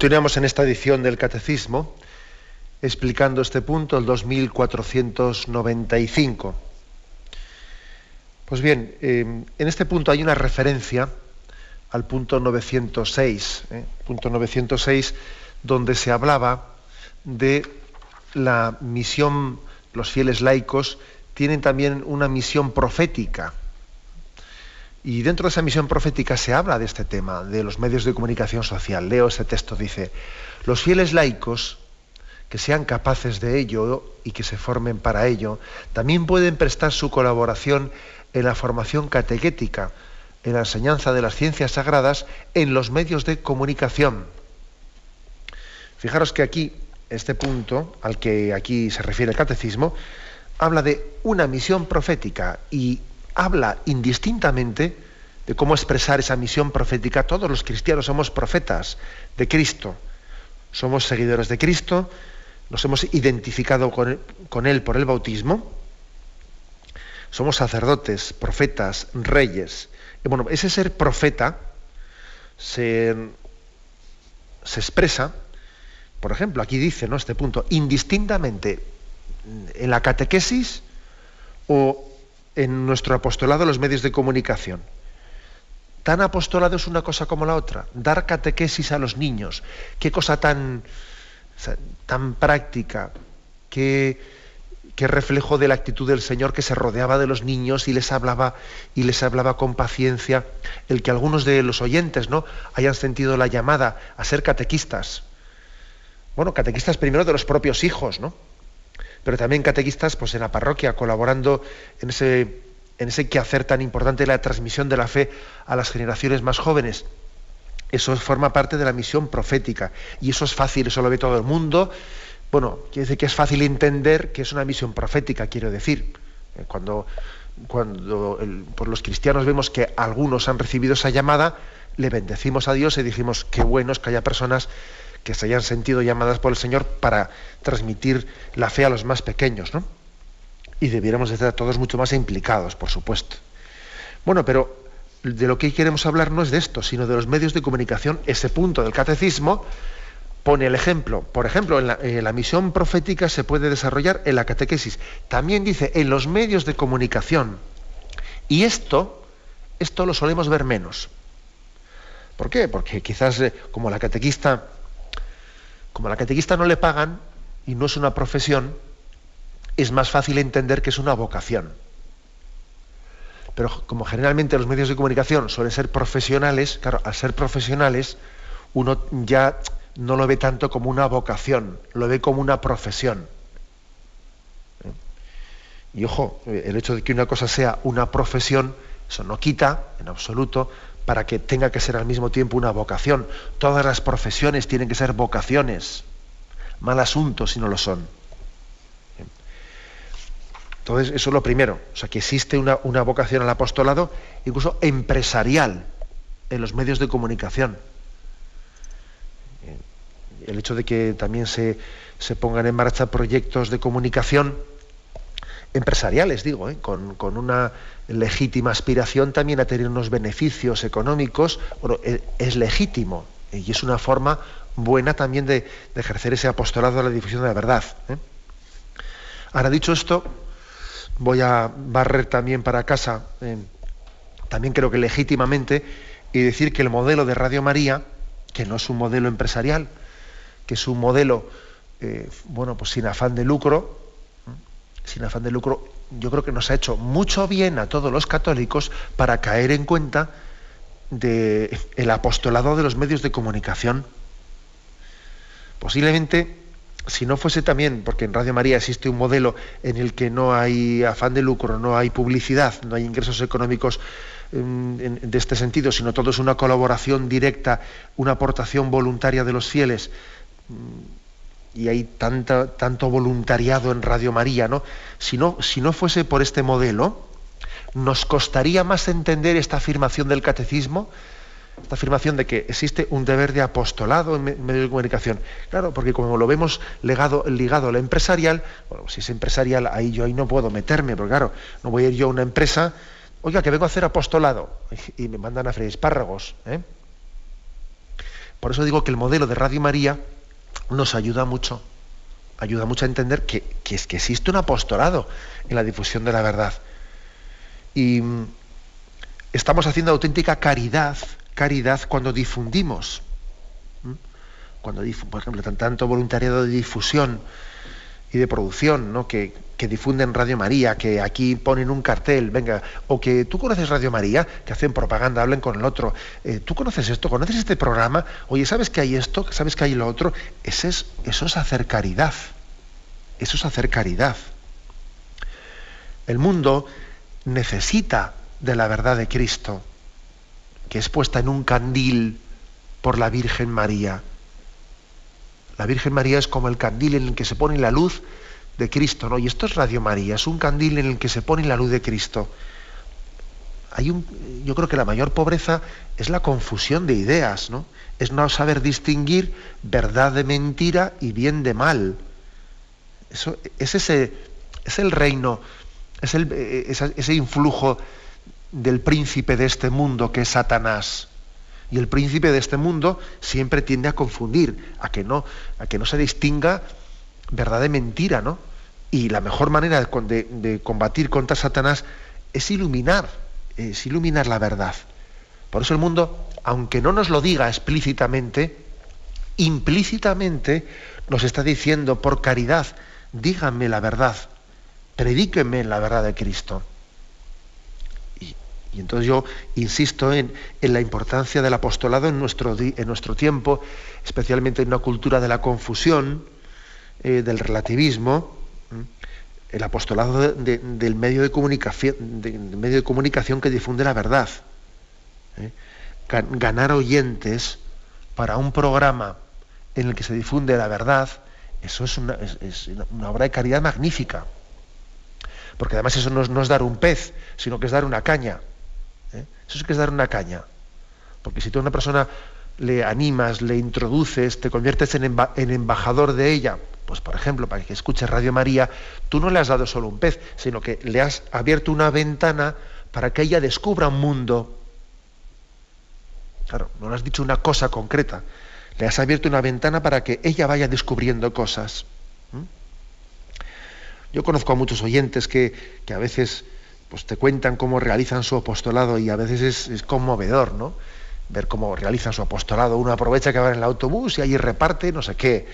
[0.00, 1.94] Continuamos en esta edición del Catecismo
[2.80, 6.54] explicando este punto, el 2495.
[8.46, 11.10] Pues bien, eh, en este punto hay una referencia
[11.90, 13.84] al punto 906, ¿eh?
[14.06, 15.14] punto 906,
[15.62, 16.76] donde se hablaba
[17.24, 17.66] de
[18.32, 19.60] la misión,
[19.92, 20.96] los fieles laicos
[21.34, 23.52] tienen también una misión profética.
[25.02, 28.12] Y dentro de esa misión profética se habla de este tema, de los medios de
[28.12, 29.08] comunicación social.
[29.08, 30.10] Leo ese texto, dice,
[30.66, 31.78] los fieles laicos
[32.50, 35.58] que sean capaces de ello y que se formen para ello,
[35.92, 37.92] también pueden prestar su colaboración
[38.34, 39.92] en la formación catequética,
[40.42, 44.26] en la enseñanza de las ciencias sagradas, en los medios de comunicación.
[45.96, 46.72] Fijaros que aquí,
[47.08, 49.94] este punto al que aquí se refiere el catecismo,
[50.58, 53.00] habla de una misión profética y
[53.40, 54.96] habla indistintamente
[55.46, 57.26] de cómo expresar esa misión profética.
[57.26, 58.98] Todos los cristianos somos profetas
[59.38, 59.96] de Cristo,
[60.72, 62.10] somos seguidores de Cristo,
[62.68, 65.72] nos hemos identificado con él, por el bautismo,
[67.30, 69.88] somos sacerdotes, profetas, reyes.
[70.22, 71.58] Bueno, ese ser profeta
[72.58, 73.16] se,
[74.64, 75.32] se expresa,
[76.20, 77.16] por ejemplo, aquí dice, ¿no?
[77.16, 78.84] Este punto, indistintamente
[79.74, 80.82] en la catequesis
[81.66, 82.09] o
[82.56, 84.82] en nuestro apostolado los medios de comunicación.
[86.02, 87.86] Tan apostolado es una cosa como la otra.
[87.94, 89.62] Dar catequesis a los niños.
[89.98, 90.82] Qué cosa tan,
[92.06, 93.10] tan práctica.
[93.68, 94.20] Qué,
[94.96, 98.12] qué reflejo de la actitud del Señor que se rodeaba de los niños y les
[98.12, 98.54] hablaba
[98.94, 100.46] y les hablaba con paciencia.
[100.88, 102.44] El que algunos de los oyentes ¿no?
[102.74, 105.24] hayan sentido la llamada a ser catequistas.
[106.34, 108.34] Bueno, catequistas primero de los propios hijos, ¿no?
[109.24, 111.62] Pero también catequistas pues, en la parroquia, colaborando
[112.00, 112.60] en ese,
[112.98, 115.30] en ese quehacer tan importante de la transmisión de la fe
[115.66, 117.04] a las generaciones más jóvenes.
[117.90, 121.36] Eso forma parte de la misión profética y eso es fácil, eso lo ve todo
[121.36, 121.90] el mundo.
[122.52, 126.12] Bueno, quiere decir que es fácil entender que es una misión profética, quiero decir.
[126.56, 127.06] Eh, cuando,
[127.66, 128.38] cuando
[128.74, 131.56] por los cristianos vemos que algunos han recibido esa llamada,
[131.96, 134.68] le bendecimos a Dios y dijimos qué bueno es que haya personas
[135.24, 137.30] que se hayan sentido llamadas por el Señor para
[137.62, 139.84] transmitir la fe a los más pequeños, ¿no?
[140.80, 143.36] Y debiéramos estar todos mucho más implicados, por supuesto.
[144.24, 144.84] Bueno, pero
[145.22, 148.18] de lo que queremos hablar no es de esto, sino de los medios de comunicación.
[148.26, 149.64] Ese punto del catecismo
[150.42, 151.22] pone el ejemplo.
[151.22, 154.98] Por ejemplo, en la, en la, misión profética se puede desarrollar en la catequesis.
[155.28, 157.58] También dice en los medios de comunicación.
[158.48, 159.22] Y esto,
[159.78, 161.10] esto lo solemos ver menos.
[162.36, 162.68] ¿Por qué?
[162.68, 164.64] Porque quizás eh, como la catequista
[166.00, 167.20] como a la catequista no le pagan
[167.66, 168.74] y no es una profesión,
[169.76, 171.74] es más fácil entender que es una vocación.
[173.54, 178.16] Pero como generalmente los medios de comunicación suelen ser profesionales, claro, al ser profesionales,
[178.72, 179.58] uno ya
[179.96, 183.28] no lo ve tanto como una vocación, lo ve como una profesión.
[185.92, 188.74] Y ojo, el hecho de que una cosa sea una profesión,
[189.06, 190.70] eso no quita en absoluto
[191.10, 193.26] para que tenga que ser al mismo tiempo una vocación.
[193.58, 196.04] Todas las profesiones tienen que ser vocaciones.
[196.78, 198.06] Mal asunto si no lo son.
[200.78, 201.80] Entonces, eso es lo primero.
[201.92, 204.12] O sea, que existe una, vocación al apostolado,
[204.44, 205.84] incluso empresarial,
[206.48, 207.76] en los medios de comunicación.
[210.46, 211.76] El hecho de que también se,
[212.38, 214.56] pongan en marcha proyectos de comunicación
[215.72, 216.78] empresariales, digo, ¿eh?
[216.80, 217.72] con, una
[218.08, 221.60] legítima aspiración también a tener unos beneficios económicos,
[222.02, 224.40] e, es, legítimo y es una forma
[224.76, 227.84] buena también de, ejercer ese apostolado a la difusión de la verdad.
[228.08, 228.16] ¿eh?
[229.52, 230.24] Ahora, dicho esto,
[231.18, 233.56] voy a barrer también para casa, eh,
[234.48, 235.84] también creo que legítimamente,
[236.32, 238.02] y decir que el modelo de Radio María,
[238.52, 239.88] que no es un modelo empresarial,
[240.66, 241.48] que es un modelo,
[242.00, 243.99] eh, bueno, pues sin afán de lucro,
[245.04, 245.84] sin afán de lucro,
[246.18, 249.84] yo creo que nos ha hecho mucho bien a todos los católicos para caer en
[249.84, 250.30] cuenta
[251.10, 254.04] del el apostolado de los medios de comunicación.
[255.78, 256.60] Posiblemente
[257.06, 260.54] si no fuese también, porque en Radio María existe un modelo en el que no
[260.54, 264.00] hay afán de lucro, no hay publicidad, no hay ingresos económicos
[264.52, 267.80] mm, de este sentido, sino todo es una colaboración directa,
[268.16, 270.10] una aportación voluntaria de los fieles,
[270.68, 271.19] mm,
[271.74, 274.82] y hay tanto voluntariado en Radio María, ¿no?
[275.18, 275.56] Si, ¿no?
[275.60, 277.26] si no fuese por este modelo,
[277.94, 281.10] nos costaría más entender esta afirmación del catecismo
[281.82, 285.40] esta afirmación de que existe un deber de apostolado en medio de comunicación.
[285.70, 290.12] Claro, porque como lo vemos ligado, ligado a lo empresarial, bueno, si es empresarial, ahí
[290.12, 291.52] yo ahí no puedo meterme, porque claro,
[291.82, 292.94] no voy a ir yo a una empresa,
[293.42, 294.70] oiga, que vengo a hacer apostolado,
[295.16, 296.54] y me mandan a freír espárragos.
[296.66, 296.80] ¿eh?
[298.60, 300.18] Por eso digo que el modelo de Radio María
[300.90, 301.82] nos ayuda mucho,
[302.58, 305.28] ayuda mucho a entender que, que, es, que existe un apostolado
[305.68, 306.74] en la difusión de la verdad.
[307.94, 308.46] Y mm,
[309.52, 311.16] estamos haciendo auténtica caridad
[311.60, 313.20] caridad cuando difundimos.
[314.80, 317.38] Cuando, por ejemplo, tanto voluntariado de difusión
[318.32, 319.28] y de producción, ¿no?
[319.28, 323.88] que, que difunden Radio María, que aquí ponen un cartel, venga, o que tú conoces
[323.88, 326.12] Radio María, que hacen propaganda, hablen con el otro,
[326.44, 329.46] eh, tú conoces esto, conoces este programa, oye, ¿sabes que hay esto?
[329.50, 330.34] ¿Sabes que hay lo otro?
[330.64, 332.34] Ese es, eso es hacer caridad.
[333.38, 334.36] Eso es hacer caridad.
[336.26, 336.84] El mundo
[337.46, 339.80] necesita de la verdad de Cristo
[340.90, 342.38] que es puesta en un candil
[343.00, 344.20] por la Virgen María.
[345.78, 348.20] La Virgen María es como el candil en el que se pone la luz
[348.80, 349.38] de Cristo, ¿no?
[349.38, 351.90] Y esto es Radio María, es un candil en el que se pone la luz
[351.90, 352.48] de Cristo.
[353.92, 354.26] Hay un,
[354.64, 355.82] yo creo que la mayor pobreza
[356.16, 357.84] es la confusión de ideas, ¿no?
[358.18, 362.16] Es no saber distinguir verdad de mentira y bien de mal.
[363.30, 364.32] Eso, es, ese,
[364.84, 365.60] es el reino,
[366.20, 367.98] es el, ese influjo
[368.72, 371.28] del príncipe de este mundo que es Satanás.
[371.90, 375.44] Y el príncipe de este mundo siempre tiende a confundir, a que no,
[375.78, 376.82] a que no se distinga
[377.50, 378.69] verdad de mentira, ¿no?
[379.10, 382.04] Y la mejor manera de, combatir contra Satanás
[382.52, 383.28] es iluminar,
[383.76, 384.94] es iluminar la verdad.
[385.70, 388.76] Por eso el mundo, aunque no nos lo diga explícitamente,
[389.56, 390.86] implícitamente
[391.28, 392.86] nos está diciendo por caridad,
[393.32, 394.36] díganme la verdad,
[395.16, 396.82] predíquenme la verdad de Cristo.
[398.92, 399.44] Y entonces yo
[399.76, 403.80] insisto en, la importancia del apostolado en nuestro, en nuestro, tiempo,
[404.24, 406.44] especialmente en una cultura de la confusión,
[407.22, 408.59] eh, del relativismo,
[409.70, 414.48] el apostolado del medio de, comunicación, que difunde la verdad.
[415.58, 415.70] ¿eh?
[416.28, 417.78] Ganar oyentes
[418.34, 419.36] para un programa
[419.94, 421.28] en el que se difunde la verdad,
[421.82, 422.36] eso es una,
[423.28, 424.44] obra de caridad magnífica.
[425.76, 428.60] Porque además eso no es dar un pez, sino que es dar una caña.
[429.32, 429.44] ¿eh?
[429.68, 430.62] Eso es que es dar una caña.
[431.42, 432.26] Porque si tú una persona
[432.80, 435.24] le animas, le introduces, te conviertes en,
[435.56, 438.90] embajador de ella, pues por ejemplo, para que escuche Radio María,
[439.28, 442.74] tú no le has dado solo un pez, sino que le has abierto una ventana
[443.12, 444.76] para que ella descubra un mundo.
[446.68, 448.42] Claro, no le has dicho una cosa concreta,
[448.98, 452.06] le has abierto una ventana para que ella vaya descubriendo cosas.
[454.32, 455.72] Yo conozco a muchos oyentes que,
[456.04, 456.64] que a veces
[457.10, 460.94] pues te cuentan cómo realizan su apostolado y a veces es, conmovedor, ¿no?
[461.50, 462.96] Ver cómo realiza su apostolado.
[462.96, 465.66] Uno aprovecha que va en el autobús y allí reparte no sé qué.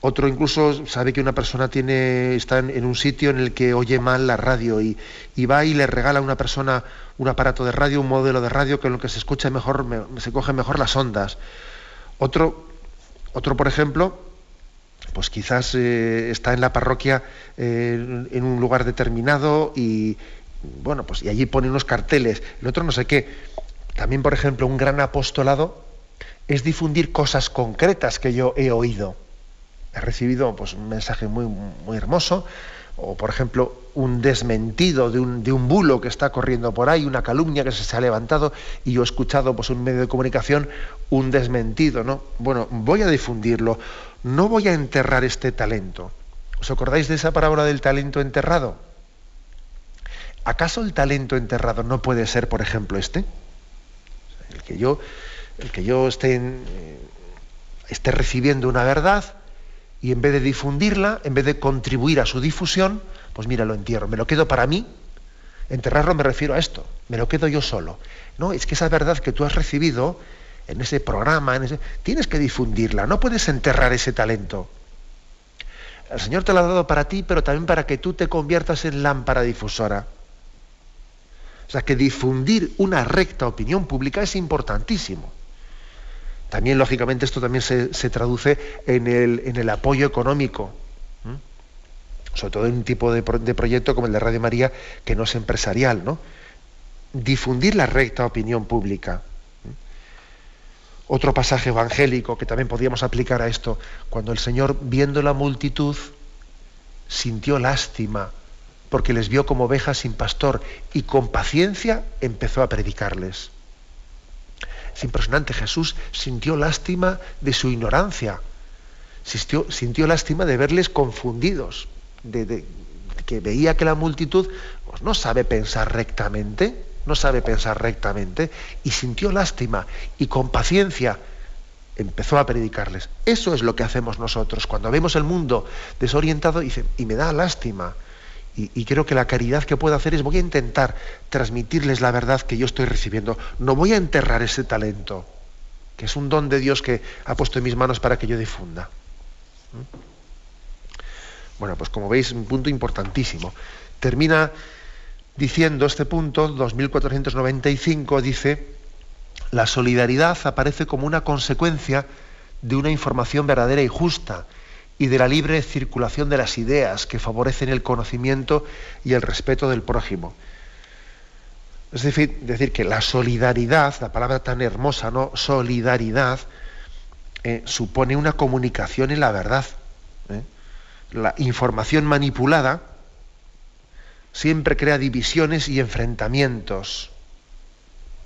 [0.00, 3.98] Otro incluso sabe que una persona tiene, está en, un sitio en el que oye
[3.98, 4.98] mal la radio y,
[5.46, 6.84] va y le regala a una persona
[7.16, 9.86] un aparato de radio, un modelo de radio con lo que se escucha mejor,
[10.18, 11.38] se cogen mejor las ondas.
[12.18, 12.66] Otro,
[13.32, 14.18] otro por ejemplo,
[15.14, 17.22] pues quizás eh, está en la parroquia
[17.56, 20.18] eh, en un lugar determinado y
[20.82, 22.42] bueno, pues y allí pone unos carteles.
[22.60, 23.28] El otro no sé qué.
[23.94, 25.82] También, por ejemplo, un gran apostolado
[26.48, 29.16] es difundir cosas concretas que yo he oído
[29.94, 32.44] he recibido pues, un mensaje muy, muy hermoso,
[32.96, 37.04] o por ejemplo un desmentido de un, de un, bulo que está corriendo por ahí,
[37.04, 38.52] una calumnia que se, ha levantado
[38.84, 40.68] y yo he escuchado pues un medio de comunicación
[41.10, 42.22] un desmentido, ¿no?
[42.38, 43.78] Bueno, voy a difundirlo,
[44.22, 46.12] no voy a enterrar este talento.
[46.60, 48.76] ¿Os acordáis de esa parábola del talento enterrado?
[50.44, 53.24] ¿Acaso el talento enterrado no puede ser, por ejemplo, este?
[54.54, 55.00] El que yo,
[55.58, 56.98] el que yo esté, eh,
[57.88, 59.24] esté recibiendo una verdad,
[60.00, 63.00] y en vez de difundirla, en vez de contribuir a su difusión,
[63.32, 64.86] pues mira, lo entierro, me lo quedo para mí.
[65.70, 67.98] Enterrarlo me refiero a esto, me lo quedo yo solo.
[68.36, 70.20] No, es que esa verdad que tú has recibido
[70.68, 74.68] en ese programa, en ese, tienes que difundirla, no puedes enterrar ese talento.
[76.10, 78.84] El Señor te lo ha dado para ti, pero también para que tú te conviertas
[78.84, 80.06] en lámpara difusora.
[81.74, 85.32] Sea, que difundir una recta opinión pública es importantísimo.
[86.48, 88.56] También, lógicamente, esto también se, traduce
[88.86, 90.72] en el, apoyo económico,
[92.32, 94.70] sobre todo en un tipo de, proyecto como el de Radio María,
[95.04, 96.20] que no es empresarial, ¿no?
[97.12, 99.22] Difundir la recta opinión pública.
[101.08, 105.96] Otro pasaje evangélico que también podíamos aplicar a esto, cuando el Señor, viendo la multitud,
[107.08, 108.30] sintió lástima
[108.88, 110.60] porque les vio como ovejas sin pastor
[110.92, 113.50] y con paciencia empezó a predicarles.
[114.94, 118.40] Es impresionante, Jesús sintió lástima de su ignorancia,
[119.24, 121.88] sintió, lástima de verles confundidos,
[122.22, 122.64] de,
[123.26, 124.48] que veía que la multitud
[124.86, 128.50] pues, no sabe pensar rectamente, no sabe pensar rectamente,
[128.84, 129.86] y sintió lástima
[130.18, 131.18] y con paciencia
[131.96, 133.08] empezó a predicarles.
[133.24, 134.66] Eso es lo que hacemos nosotros.
[134.66, 135.66] Cuando vemos el mundo
[136.00, 137.94] desorientado, dice, y me da lástima,
[138.56, 140.94] y, creo que la caridad que puedo hacer es voy a intentar
[141.28, 143.36] transmitirles la verdad que yo estoy recibiendo.
[143.58, 145.26] No voy a enterrar ese talento,
[145.96, 148.38] que es un don de Dios que ha puesto en mis manos para que yo
[148.38, 148.90] difunda.
[149.72, 149.96] ¿Mm?
[151.58, 153.52] Bueno, pues como veis, un punto importantísimo.
[153.98, 154.52] Termina
[155.36, 158.68] diciendo este punto, 2495, dice,
[159.50, 162.06] la solidaridad aparece como una consecuencia
[162.62, 164.46] de una información verdadera y justa
[164.98, 168.64] y de la libre circulación de las ideas que favorecen el conocimiento
[169.04, 170.34] y el respeto del prójimo.
[171.92, 175.30] Es decir, decir que la solidaridad, la palabra tan hermosa, ¿no?
[175.34, 176.40] Solidaridad,
[177.44, 179.64] eh, supone una comunicación en la verdad.
[180.28, 180.42] ¿eh?
[181.12, 182.82] La información manipulada
[184.32, 187.10] siempre crea divisiones y enfrentamientos.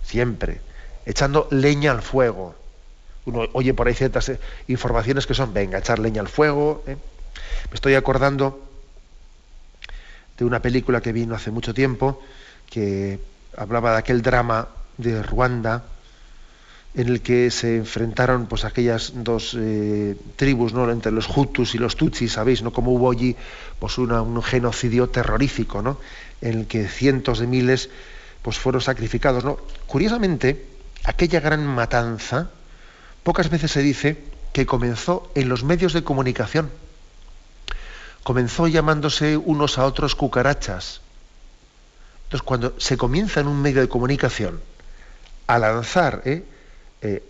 [0.03, 0.61] Siempre.
[1.05, 2.55] Echando leña al fuego
[3.29, 6.83] uno oye por ahí ciertas eh, informaciones que son, venga, echar leña al fuego.
[6.87, 6.97] ¿eh?
[7.71, 8.65] Me estoy acordando
[10.39, 12.23] de una película que vino hace mucho tiempo,
[12.71, 13.19] que
[13.57, 15.85] hablaba de aquel drama de Ruanda,
[16.95, 20.91] en el que se enfrentaron pues aquellas dos eh, tribus, ¿no?
[20.91, 22.73] entre los Hutus y los Tutsis, sabéis, ¿no?
[22.73, 23.37] Como hubo allí
[23.79, 25.99] pues un genocidio terrorífico, ¿no?
[26.41, 27.91] En el que cientos de miles
[28.43, 29.45] pues fueron sacrificados.
[29.87, 30.65] Curiosamente,
[31.05, 32.51] aquella gran matanza
[33.29, 34.17] Pocas veces se dice
[34.55, 36.71] que comenzó en los medios de comunicación.
[38.23, 41.03] Comenzó llamándose unos a otros cucarachas.
[42.25, 44.63] Entonces, cuando se comienza en un medio de comunicación
[45.47, 46.43] a lanzar, ¿eh?
[47.03, 47.23] Eh,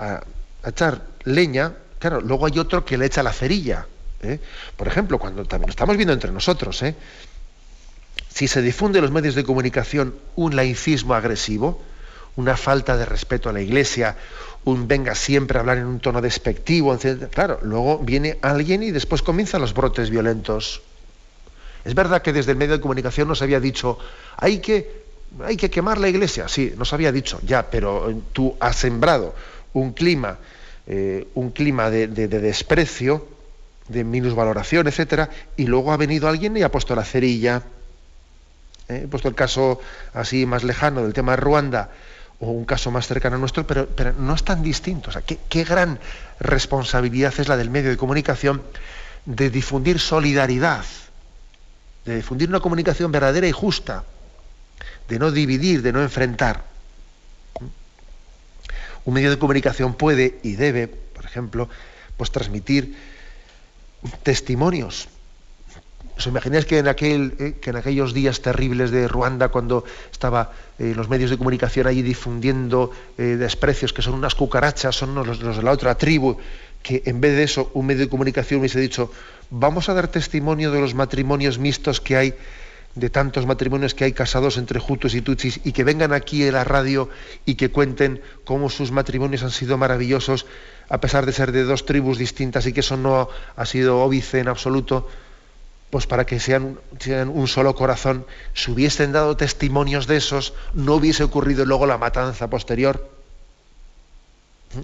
[0.00, 0.24] a,
[0.66, 3.86] echar leña, claro, luego hay otro que le echa la cerilla.
[4.22, 4.40] ¿eh?
[4.76, 6.82] Por ejemplo, cuando también lo estamos viendo entre nosotros,
[8.34, 11.80] si se difunde en los medios de comunicación un laicismo agresivo,
[12.34, 14.16] una falta de respeto a la Iglesia,
[14.66, 17.28] un venga siempre a hablar en un tono despectivo, etc.
[17.30, 20.82] Claro, luego viene alguien y después comienzan los brotes violentos.
[21.84, 23.96] Es verdad que desde el medio de comunicación nos había dicho,
[24.36, 25.04] hay que,
[25.44, 26.48] hay que quemar la iglesia.
[26.48, 29.36] Sí, nos había dicho, ya, pero eh, tú has sembrado
[29.72, 30.38] un clima,
[30.88, 33.24] eh, un clima de, desprecio,
[33.86, 37.62] de minusvaloración, etcétera, y luego ha venido alguien y ha puesto la cerilla.
[38.88, 39.02] ¿eh?
[39.04, 39.80] He puesto el caso
[40.12, 41.90] así más lejano del tema de Ruanda
[42.40, 45.10] o un caso más cercano a nuestro, pero, no es tan distinto.
[45.10, 45.98] O sea, qué, qué gran
[46.38, 48.62] responsabilidad es la del medio de comunicación
[49.24, 50.84] de difundir solidaridad,
[52.04, 54.04] de difundir una comunicación verdadera y justa,
[55.08, 56.64] de no dividir, de no enfrentar.
[59.04, 61.68] Un medio de comunicación puede y debe, por ejemplo,
[62.16, 62.96] pues transmitir
[64.22, 65.08] testimonios.
[66.16, 70.50] ¿Os imagináis que en, aquel, eh, que en aquellos días terribles de Ruanda, cuando estaba
[70.78, 75.38] eh, los medios de comunicación allí difundiendo eh, desprecios, que son unas cucarachas, son los,
[75.38, 76.38] de la otra tribu,
[76.82, 79.12] que en vez de eso un medio de comunicación hubiese dicho,
[79.50, 82.34] vamos a dar testimonio de los matrimonios mixtos que hay
[82.94, 86.50] de tantos matrimonios que hay casados entre Hutus y Tutsis y que vengan aquí a
[86.50, 87.10] la radio
[87.44, 90.46] y que cuenten cómo sus matrimonios han sido maravillosos
[90.88, 94.38] a pesar de ser de dos tribus distintas y que eso no ha sido óbice
[94.38, 95.08] en absoluto,
[95.96, 96.78] pues para que sean,
[97.32, 102.50] un solo corazón, si hubiesen dado testimonios de esos, no hubiese ocurrido luego la matanza
[102.50, 103.08] posterior.
[104.74, 104.80] ¿Mm?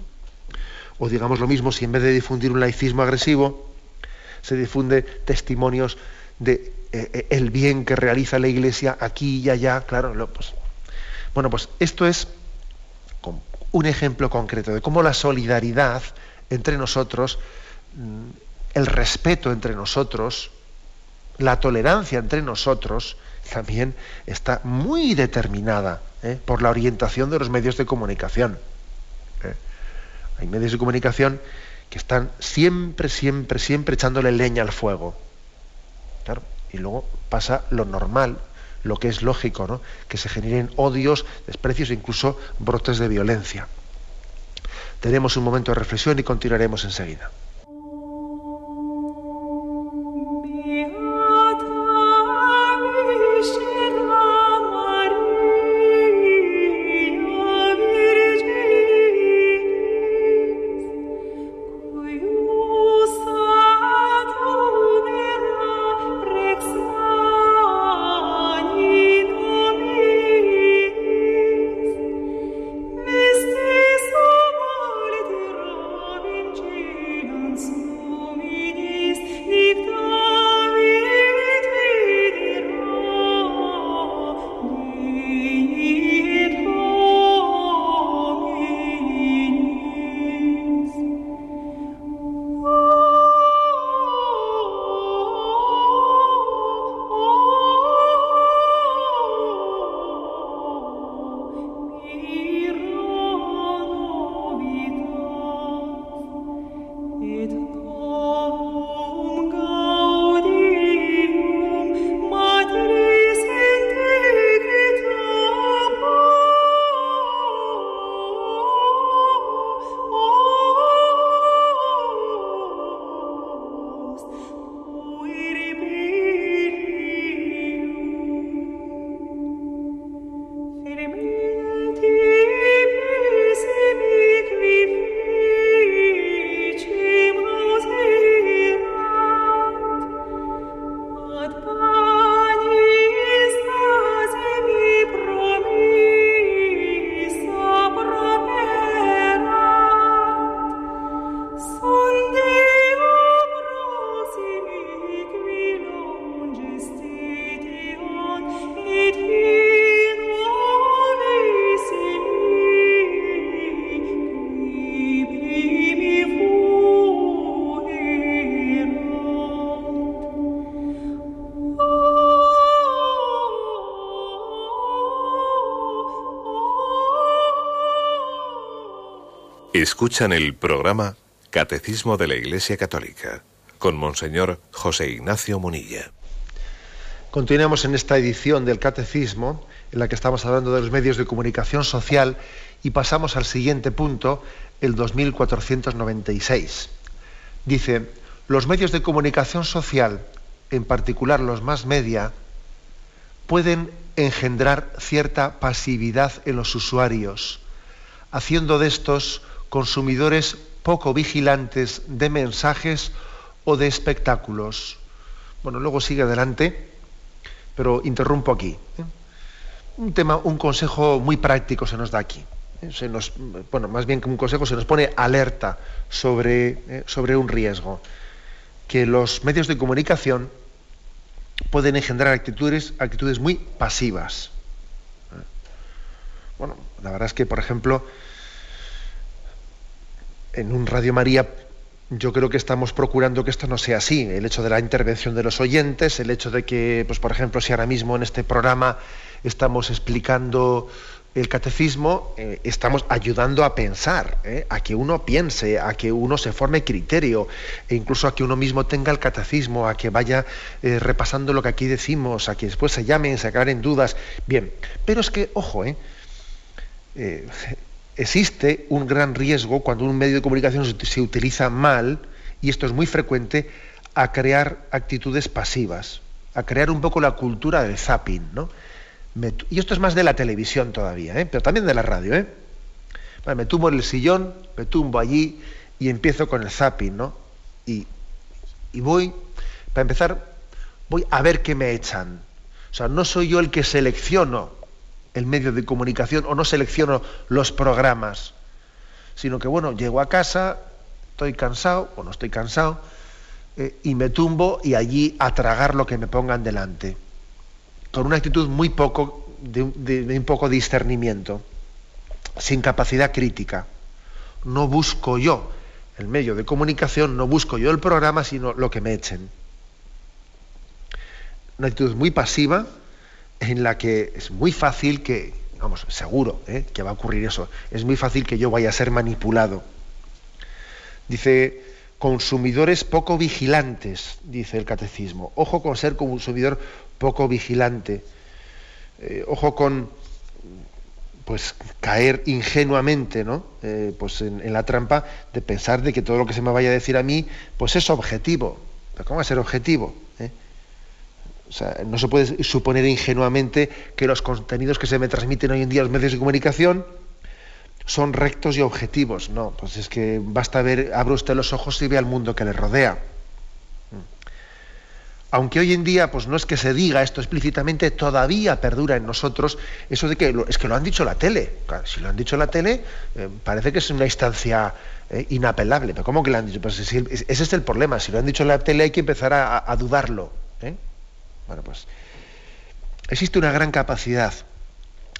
[0.97, 3.69] O digamos lo mismo, si en vez de difundir un laicismo agresivo,
[4.41, 5.99] se difunde testimonios
[6.39, 10.55] de eh, eh, el bien que realiza la Iglesia aquí y allá, claro, pues,
[11.35, 12.27] bueno, pues esto es
[13.71, 16.01] un ejemplo concreto de cómo la solidaridad
[16.49, 17.37] entre nosotros,
[17.97, 18.29] mm,
[18.73, 20.49] el respeto entre nosotros,
[21.37, 23.17] la tolerancia entre nosotros,
[23.51, 26.39] también está muy determinada ¿eh?
[26.43, 28.57] por la orientación de los medios de comunicación.
[30.39, 31.39] Hay medios de comunicación
[31.89, 35.15] que están siempre, siempre, siempre echándole leña al fuego.
[36.71, 38.39] Y luego pasa lo normal,
[38.83, 39.79] lo que es lógico, ¿no?
[40.07, 43.67] que se generen odios, desprecios e incluso brotes de violencia.
[44.99, 47.29] Tenemos un momento de reflexión y continuaremos enseguida.
[179.83, 181.17] Escuchan el programa
[181.49, 183.43] Catecismo de la Iglesia Católica
[183.79, 186.09] con Monseñor José Ignacio Munilla.
[187.31, 191.25] Continuamos en esta edición del Catecismo en la que estamos hablando de los medios de
[191.25, 192.37] comunicación social
[192.81, 194.41] y pasamos al siguiente punto,
[194.79, 196.89] el 2496.
[197.65, 198.09] Dice,
[198.47, 200.25] los medios de comunicación social,
[200.71, 202.31] en particular los más media,
[203.47, 207.59] pueden engendrar cierta pasividad en los usuarios,
[208.31, 209.41] haciendo de estos
[209.73, 213.11] consumidores poco vigilantes de mensajes
[213.65, 214.99] o de espectáculos.
[215.63, 216.93] Bueno, luego sigue adelante,
[217.73, 218.77] pero interrumpo aquí.
[218.99, 219.03] ¿eh?
[219.97, 222.45] Un tema, un consejo muy práctico se nos da aquí.
[222.83, 222.91] ¿eh?
[222.93, 223.33] Se nos,
[223.71, 227.03] bueno, más bien que un consejo, se nos pone alerta sobre, ¿eh?
[227.07, 227.99] sobre un riesgo.
[228.87, 230.51] Que los medios de comunicación
[231.71, 234.51] pueden engendrar actitudes, actitudes muy pasivas.
[236.59, 238.05] Bueno, la verdad es que, por ejemplo,
[240.53, 241.47] en un Radio María
[242.09, 244.21] yo creo que estamos procurando que esto no sea así.
[244.21, 247.59] El hecho de la intervención de los oyentes, el hecho de que, pues, por ejemplo,
[247.59, 248.99] si ahora mismo en este programa
[249.43, 250.89] estamos explicando
[251.35, 254.67] el catecismo eh, estamos ayudando a pensar, ¿eh?
[254.69, 257.47] a que uno piense, a que uno se forme criterio,
[257.89, 260.45] e incluso a que uno mismo tenga el catecismo, a que vaya
[260.83, 264.15] eh, repasando lo que aquí decimos, a que después se llamen, se aclaren dudas.
[264.45, 264.71] Bien,
[265.05, 265.83] pero es que, ojo,
[268.15, 272.19] existe un gran riesgo cuando un medio de comunicación se utiliza mal,
[272.61, 273.69] y esto es muy frecuente,
[274.13, 276.21] a crear actitudes pasivas,
[276.53, 278.69] a crear un poco la cultura del zapping, ¿no?
[279.69, 281.47] y esto es más de la televisión todavía, ¿eh?
[281.47, 282.35] pero también de la radio.
[282.35, 282.45] ¿eh?
[283.55, 285.59] me tumbo en el sillón, me tumbo allí
[285.99, 287.35] y empiezo con el zapping, ¿no?
[287.85, 288.05] Y,
[288.93, 289.33] voy,
[289.91, 290.53] para empezar,
[291.09, 292.39] voy a ver qué me echan.
[292.91, 294.71] O sea, no soy yo el que selecciono
[295.33, 298.53] el medio de comunicación o no selecciono los programas,
[299.35, 300.79] sino que, bueno, llego a casa,
[301.31, 303.01] estoy cansado o no estoy cansado,
[303.77, 307.17] eh, y me tumbo y allí a tragar lo que me pongan delante
[308.13, 311.63] con una actitud muy poco, de, un poco discernimiento,
[312.59, 313.87] sin capacidad crítica.
[314.65, 315.71] No busco yo
[316.19, 319.49] el medio de comunicación, no busco yo el programa, sino lo que me echen.
[321.79, 322.85] Una actitud muy pasiva
[323.69, 326.85] en la que es muy fácil que, vamos, seguro ¿eh?
[326.93, 329.83] que va a ocurrir eso, es muy fácil que yo vaya a ser manipulado.
[331.27, 331.81] Dice,
[332.23, 335.51] consumidores poco vigilantes, dice el catecismo.
[335.55, 336.79] Ojo con ser consumidor
[337.17, 338.23] poco vigilante.
[339.19, 340.09] Eh, ojo con
[341.45, 343.65] pues caer ingenuamente ¿no?
[343.81, 346.89] Eh, pues en, la trampa de pensar de que todo lo que se me vaya
[346.89, 347.47] a decir a mí
[347.77, 348.79] pues es objetivo.
[349.13, 350.15] ¿Pero ¿Cómo va a ser objetivo?
[352.05, 356.01] No se puede suponer ingenuamente que los contenidos que se me transmiten hoy en día
[356.01, 357.05] en los medios de comunicación
[358.05, 359.49] son rectos y objetivos.
[359.49, 362.65] No, pues es que basta ver, abre usted los ojos y ve al mundo que
[362.65, 363.17] le rodea
[365.53, 369.27] aunque hoy en día pues no es que se diga esto explícitamente, todavía perdura en
[369.27, 369.77] nosotros
[370.09, 371.73] eso de que es que lo han dicho la tele.
[372.05, 373.03] si lo han dicho la tele,
[373.35, 374.95] eh, parece que es una instancia
[375.29, 376.13] eh, inapelable.
[376.13, 376.81] Pero ¿cómo que lo han dicho?
[376.81, 378.19] Pues ese es el problema.
[378.19, 380.51] Si lo han dicho la tele hay que empezar a, dudarlo.
[380.81, 380.95] ¿eh?
[381.67, 382.07] Bueno, pues
[383.29, 384.53] existe una gran capacidad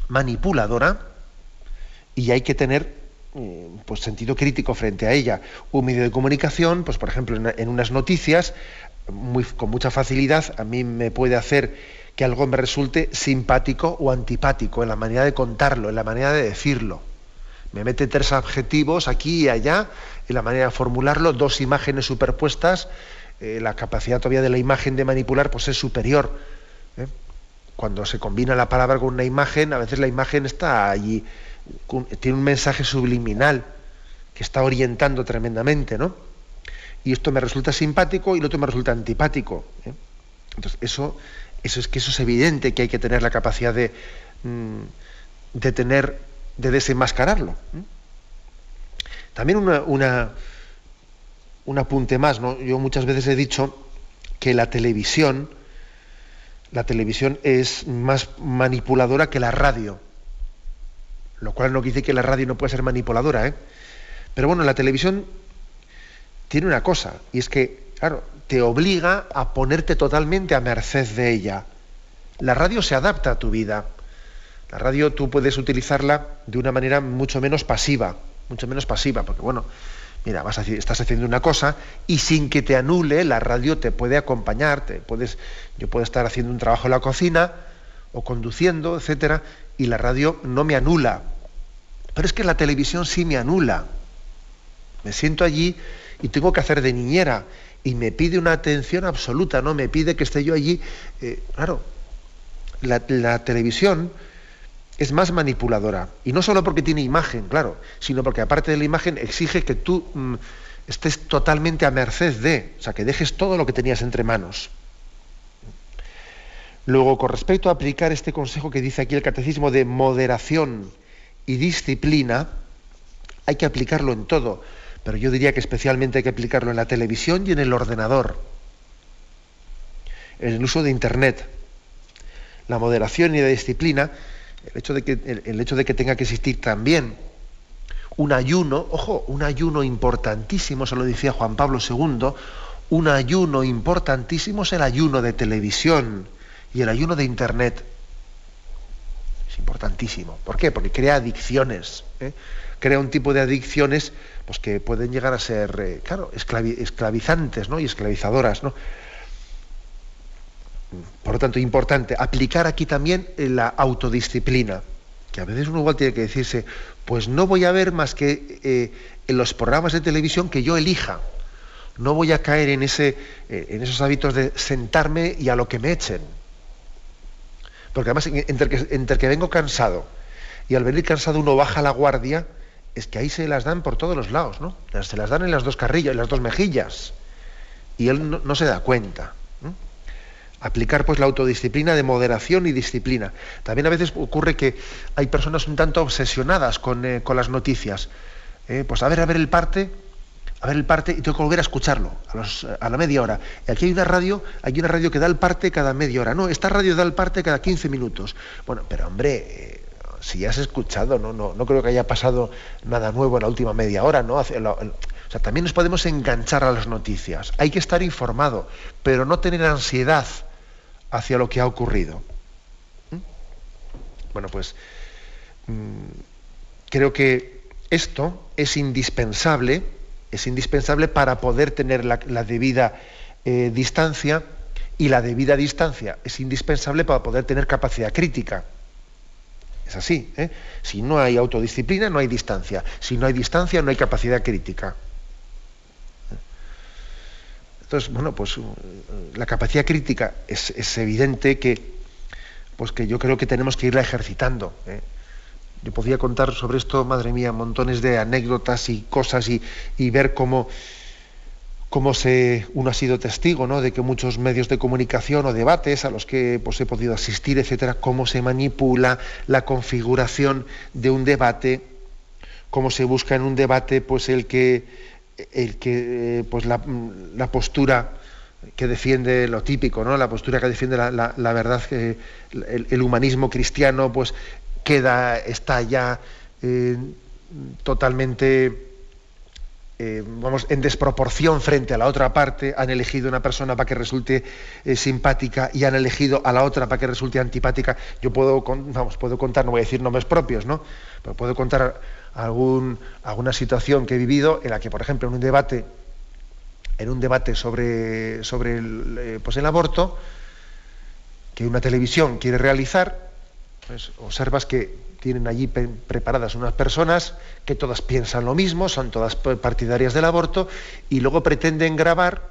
[0.07, 0.99] manipuladora
[2.15, 3.03] y hay que tener
[3.85, 5.41] pues sentido crítico frente a ella.
[5.71, 8.53] Un medio de comunicación, pues por ejemplo en unas noticias
[9.57, 11.75] con mucha facilidad a mí me puede hacer
[12.15, 16.31] que algo me resulte simpático o antipático en la manera de contarlo, en la manera
[16.31, 17.01] de decirlo.
[17.71, 19.89] Me mete tres adjetivos aquí y allá,
[20.29, 22.87] en la manera de formularlo, dos imágenes superpuestas,
[23.43, 26.39] eh, la capacidad todavía de la imagen de manipular pues es superior.
[26.97, 27.07] ¿eh?
[27.75, 31.25] Cuando se combina la palabra con una imagen, a veces la imagen está allí,
[32.19, 33.65] tiene un mensaje subliminal
[34.33, 36.15] que está orientando tremendamente, ¿no?
[37.03, 39.65] y esto me resulta simpático y lo otro me resulta antipático.
[39.85, 39.93] ¿eh?
[40.55, 41.17] Entonces, eso,
[41.63, 43.91] eso es que eso es evidente que hay que tener la capacidad de,
[44.43, 44.81] mm,
[45.53, 46.19] de tener,
[46.57, 47.55] de desenmascararlo.
[49.33, 50.31] También una,
[51.65, 52.59] un apunte más, ¿no?
[52.59, 53.77] Yo muchas veces he dicho
[54.39, 55.49] que la televisión,
[56.71, 59.99] la televisión es más manipuladora que la radio.
[61.39, 63.53] Lo cual no quiere decir que la radio no pueda ser manipuladora, ¿eh?
[64.33, 65.25] Pero bueno, la televisión
[66.47, 71.31] tiene una cosa, y es que, claro, te obliga a ponerte totalmente a merced de
[71.31, 71.65] ella.
[72.39, 73.85] La radio se adapta a tu vida.
[74.71, 78.15] La radio tú puedes utilizarla de una manera mucho menos pasiva,
[78.49, 79.65] mucho menos pasiva, porque bueno,
[80.25, 81.75] mira, estás haciendo una cosa
[82.07, 85.37] y sin que te anule, la radio te puede acompañar, puedes,
[85.77, 87.51] yo puedo estar haciendo un trabajo en la cocina
[88.13, 89.43] o conduciendo, etcétera,
[89.77, 91.23] y la radio no me anula.
[92.13, 93.85] Pero es que la televisión sí me anula.
[95.03, 95.75] Me siento allí
[96.21, 97.45] y tengo que hacer de niñera
[97.83, 99.73] y me pide una atención absoluta, ¿no?
[99.73, 100.79] Me pide que esté yo allí.
[101.21, 101.81] Eh, claro,
[102.81, 104.11] la, televisión
[104.97, 106.09] es más manipuladora.
[106.23, 109.75] Y no solo porque tiene imagen, claro, sino porque aparte de la imagen exige que
[109.75, 110.35] tú mm,
[110.87, 114.69] estés totalmente a merced de, o sea, que dejes todo lo que tenías entre manos.
[116.85, 120.91] Luego, con respecto a aplicar este consejo que dice aquí el catecismo de moderación
[121.45, 122.49] y disciplina,
[123.45, 124.63] hay que aplicarlo en todo
[125.03, 128.39] pero yo diría que especialmente hay que aplicarlo en la televisión y en el ordenador,
[130.39, 131.45] en el uso de Internet.
[132.69, 134.11] La moderación y la disciplina,
[134.65, 137.15] el hecho de que, el, hecho de que tenga que existir también
[138.15, 142.33] un ayuno, ojo, un ayuno importantísimo, se lo decía Juan Pablo II,
[142.89, 146.27] un ayuno importantísimo es el ayuno de televisión
[146.73, 147.83] y el ayuno de Internet.
[149.49, 150.37] Es importantísimo.
[150.43, 150.71] ¿Por qué?
[150.71, 152.03] Porque crea adicciones.
[152.19, 152.33] ¿eh?
[152.79, 154.13] Crea un tipo de adicciones
[154.45, 157.79] pues que pueden llegar a ser, eh, claro, esclavizantes ¿no?
[157.79, 158.61] y esclavizadoras.
[158.61, 158.73] ¿no?
[161.23, 164.81] Por lo tanto, importante, aplicar aquí también la autodisciplina.
[165.31, 166.65] que a veces uno igual tiene que decirse,
[167.05, 168.93] pues no voy a ver más que eh,
[169.27, 171.19] en los programas de televisión que yo elija.
[171.97, 173.17] No voy a caer en, ese,
[173.49, 176.21] eh, en esos hábitos de sentarme y a lo que me echen.
[177.93, 180.05] Porque además, entre que, entre que vengo cansado
[180.67, 182.47] y al venir cansado uno baja la guardia,
[182.95, 184.75] es que ahí se las dan por todos los lados, ¿no?
[185.01, 187.13] Se las dan en las dos carrillas, en las dos mejillas.
[187.97, 189.33] Y él no, se da cuenta.
[190.63, 193.33] Aplicar pues la autodisciplina de moderación y disciplina.
[193.63, 194.77] También a veces ocurre que
[195.17, 198.07] hay personas un tanto obsesionadas con, eh, las noticias.
[198.69, 199.91] Eh, pues a ver, a ver el parte,
[200.61, 202.11] a ver el parte y tengo que volver a escucharlo
[202.79, 203.41] a, la media hora.
[203.67, 206.33] Aquí hay una radio, hay una radio que da el parte cada media hora.
[206.33, 208.33] No, esta radio da el parte cada 15 minutos.
[208.65, 209.83] Bueno, pero hombre, eh,
[210.21, 211.33] si ya has escuchado, ¿no?
[211.33, 212.51] No, no creo que haya pasado
[212.85, 214.35] nada nuevo en la última media hora, ¿no?
[214.35, 217.51] O sea, también nos podemos enganchar a las noticias.
[217.57, 218.69] Hay que estar informado,
[219.03, 220.25] pero no tener ansiedad
[221.13, 222.21] hacia lo que ha ocurrido.
[223.11, 223.17] ¿Mm?
[224.33, 224.75] Bueno, pues
[225.67, 227.61] mm, creo que
[227.91, 229.83] esto es indispensable,
[230.31, 232.99] es indispensable para poder tener la, debida
[233.45, 234.43] eh, distancia
[234.97, 238.65] y la debida distancia es indispensable para poder tener capacidad crítica.
[239.87, 240.33] Es así.
[240.37, 240.49] ¿eh?
[240.81, 242.83] Si no hay autodisciplina, no hay distancia.
[242.99, 244.95] Si no hay distancia, no hay capacidad crítica.
[247.93, 248.63] Entonces, bueno, pues uh,
[249.35, 251.79] la capacidad crítica es, evidente que,
[252.75, 254.73] pues que yo creo que tenemos que irla ejercitando.
[254.87, 254.99] ¿eh?
[255.83, 259.61] Yo podría contar sobre esto, madre mía, montones de anécdotas y cosas y,
[259.99, 260.69] y ver cómo
[261.91, 263.79] cómo se, uno ha sido testigo ¿no?
[263.79, 267.59] de que muchos medios de comunicación o debates a los que pues, he podido asistir,
[267.59, 270.65] etcétera, cómo se manipula la configuración
[270.95, 271.81] de un debate,
[272.71, 275.12] cómo se busca en un debate pues, el que,
[275.51, 276.77] el que pues, la,
[277.51, 278.11] postura
[278.75, 280.15] que defiende lo típico, ¿no?
[280.17, 282.17] la postura que defiende la, verdad, que
[282.51, 284.33] el, humanismo cristiano pues,
[284.83, 286.19] queda, está ya
[286.61, 286.97] eh,
[287.83, 288.93] totalmente
[289.99, 293.95] eh, vamos, en desproporción frente a la otra parte, han elegido una persona para que
[293.95, 294.43] resulte
[294.83, 297.95] eh, simpática y han elegido a la otra para que resulte antipática.
[298.21, 300.83] Yo puedo, vamos, puedo contar, no voy a decir nombres propios, ¿no?
[301.21, 302.01] Pero puedo contar
[302.35, 305.85] alguna situación que he vivido en la que, por ejemplo, en un debate,
[306.97, 310.17] en un debate sobre, sobre el, eh, pues el aborto,
[311.53, 313.29] que una televisión quiere realizar,
[313.87, 319.35] pues observas que tienen allí preparadas unas personas que todas piensan lo mismo, son todas
[319.35, 320.67] partidarias del aborto,
[321.09, 322.49] y luego pretenden grabar,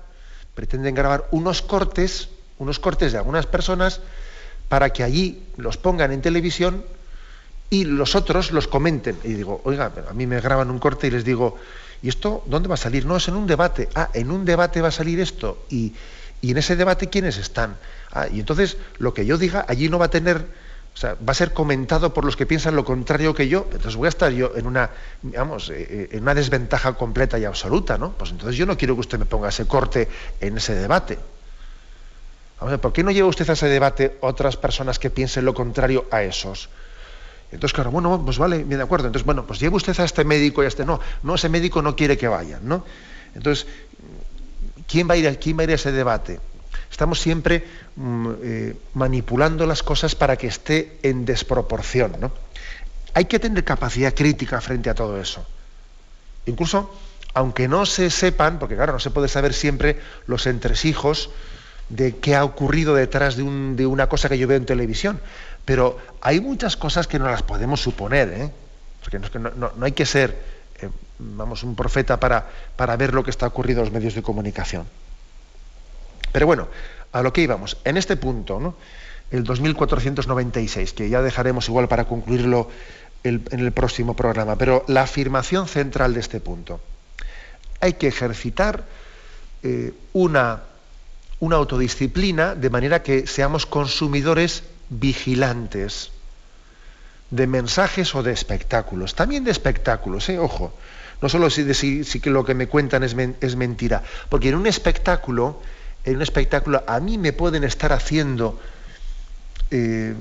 [0.54, 2.28] pretenden grabar unos cortes,
[2.58, 4.00] unos cortes de algunas personas,
[4.68, 6.84] para que allí los pongan en televisión
[7.72, 9.16] y los otros los comenten.
[9.24, 11.56] Y digo, oiga, a mí me graban un corte y les digo,
[12.02, 13.06] ¿y esto dónde va a salir?
[13.06, 13.88] No, es en un debate.
[13.94, 15.64] Ah, en un debate va a salir esto.
[15.70, 15.94] Y,
[16.42, 17.78] y en ese debate, ¿quiénes están?
[18.12, 20.44] Ah, y entonces lo que yo diga allí no va a tener
[20.94, 23.96] o sea, va a ser comentado por los que piensan lo contrario que yo, entonces
[23.96, 24.90] voy a estar yo en una,
[25.22, 28.12] digamos, eh, eh, en una desventaja completa y absoluta, ¿no?
[28.12, 30.06] Pues entonces yo no quiero que usted me ponga ese corte
[30.42, 31.18] en ese debate.
[32.80, 36.22] ¿por qué no lleva usted a ese debate otras personas que piensen lo contrario a
[36.22, 36.68] esos?
[37.52, 39.06] Entonces, claro, bueno, pues vale, bien de acuerdo.
[39.06, 41.00] Entonces, bueno, pues lleve usted a este médico y a este no.
[41.22, 42.84] No, ese médico no quiere que vayan, ¿no?
[43.34, 43.66] Entonces,
[44.88, 46.40] ¿quién va a ir, quién va a, ir a ese debate?
[46.90, 47.64] Estamos siempre
[47.96, 52.16] mm, eh, manipulando las cosas para que esté en desproporción.
[52.20, 52.32] ¿no?
[53.14, 55.44] Hay que tener capacidad crítica frente a todo eso.
[56.46, 56.94] Incluso,
[57.34, 61.30] aunque no se sepan, porque claro, no se puede saber siempre los entresijos
[61.88, 65.20] de qué ha ocurrido detrás de, una cosa que yo veo en televisión,
[65.64, 68.50] pero hay muchas cosas que no las podemos suponer, ¿eh?
[69.00, 70.36] porque no, hay que ser,
[70.80, 70.88] eh,
[71.18, 74.86] vamos, un profeta para, para ver lo que está ocurriendo en los medios de comunicación.
[76.32, 76.68] Pero bueno,
[77.12, 77.76] a lo que íbamos.
[77.84, 78.74] En este punto,
[79.30, 82.68] el 2496, que ya dejaremos igual para concluirlo
[83.24, 86.80] en el próximo programa, pero la afirmación central de este punto.
[87.80, 88.84] Hay que ejercitar
[89.62, 90.62] eh, una,
[91.38, 96.10] una autodisciplina de manera que seamos consumidores vigilantes
[97.30, 99.14] de mensajes o de espectáculos.
[99.14, 100.38] También de espectáculos, ¿eh?
[100.38, 100.72] ojo.
[101.22, 103.14] No solo si, que lo que me cuentan es,
[103.56, 105.60] mentira, porque en un espectáculo
[106.04, 108.58] en un espectáculo a mí me pueden estar haciendo
[109.70, 110.14] eh,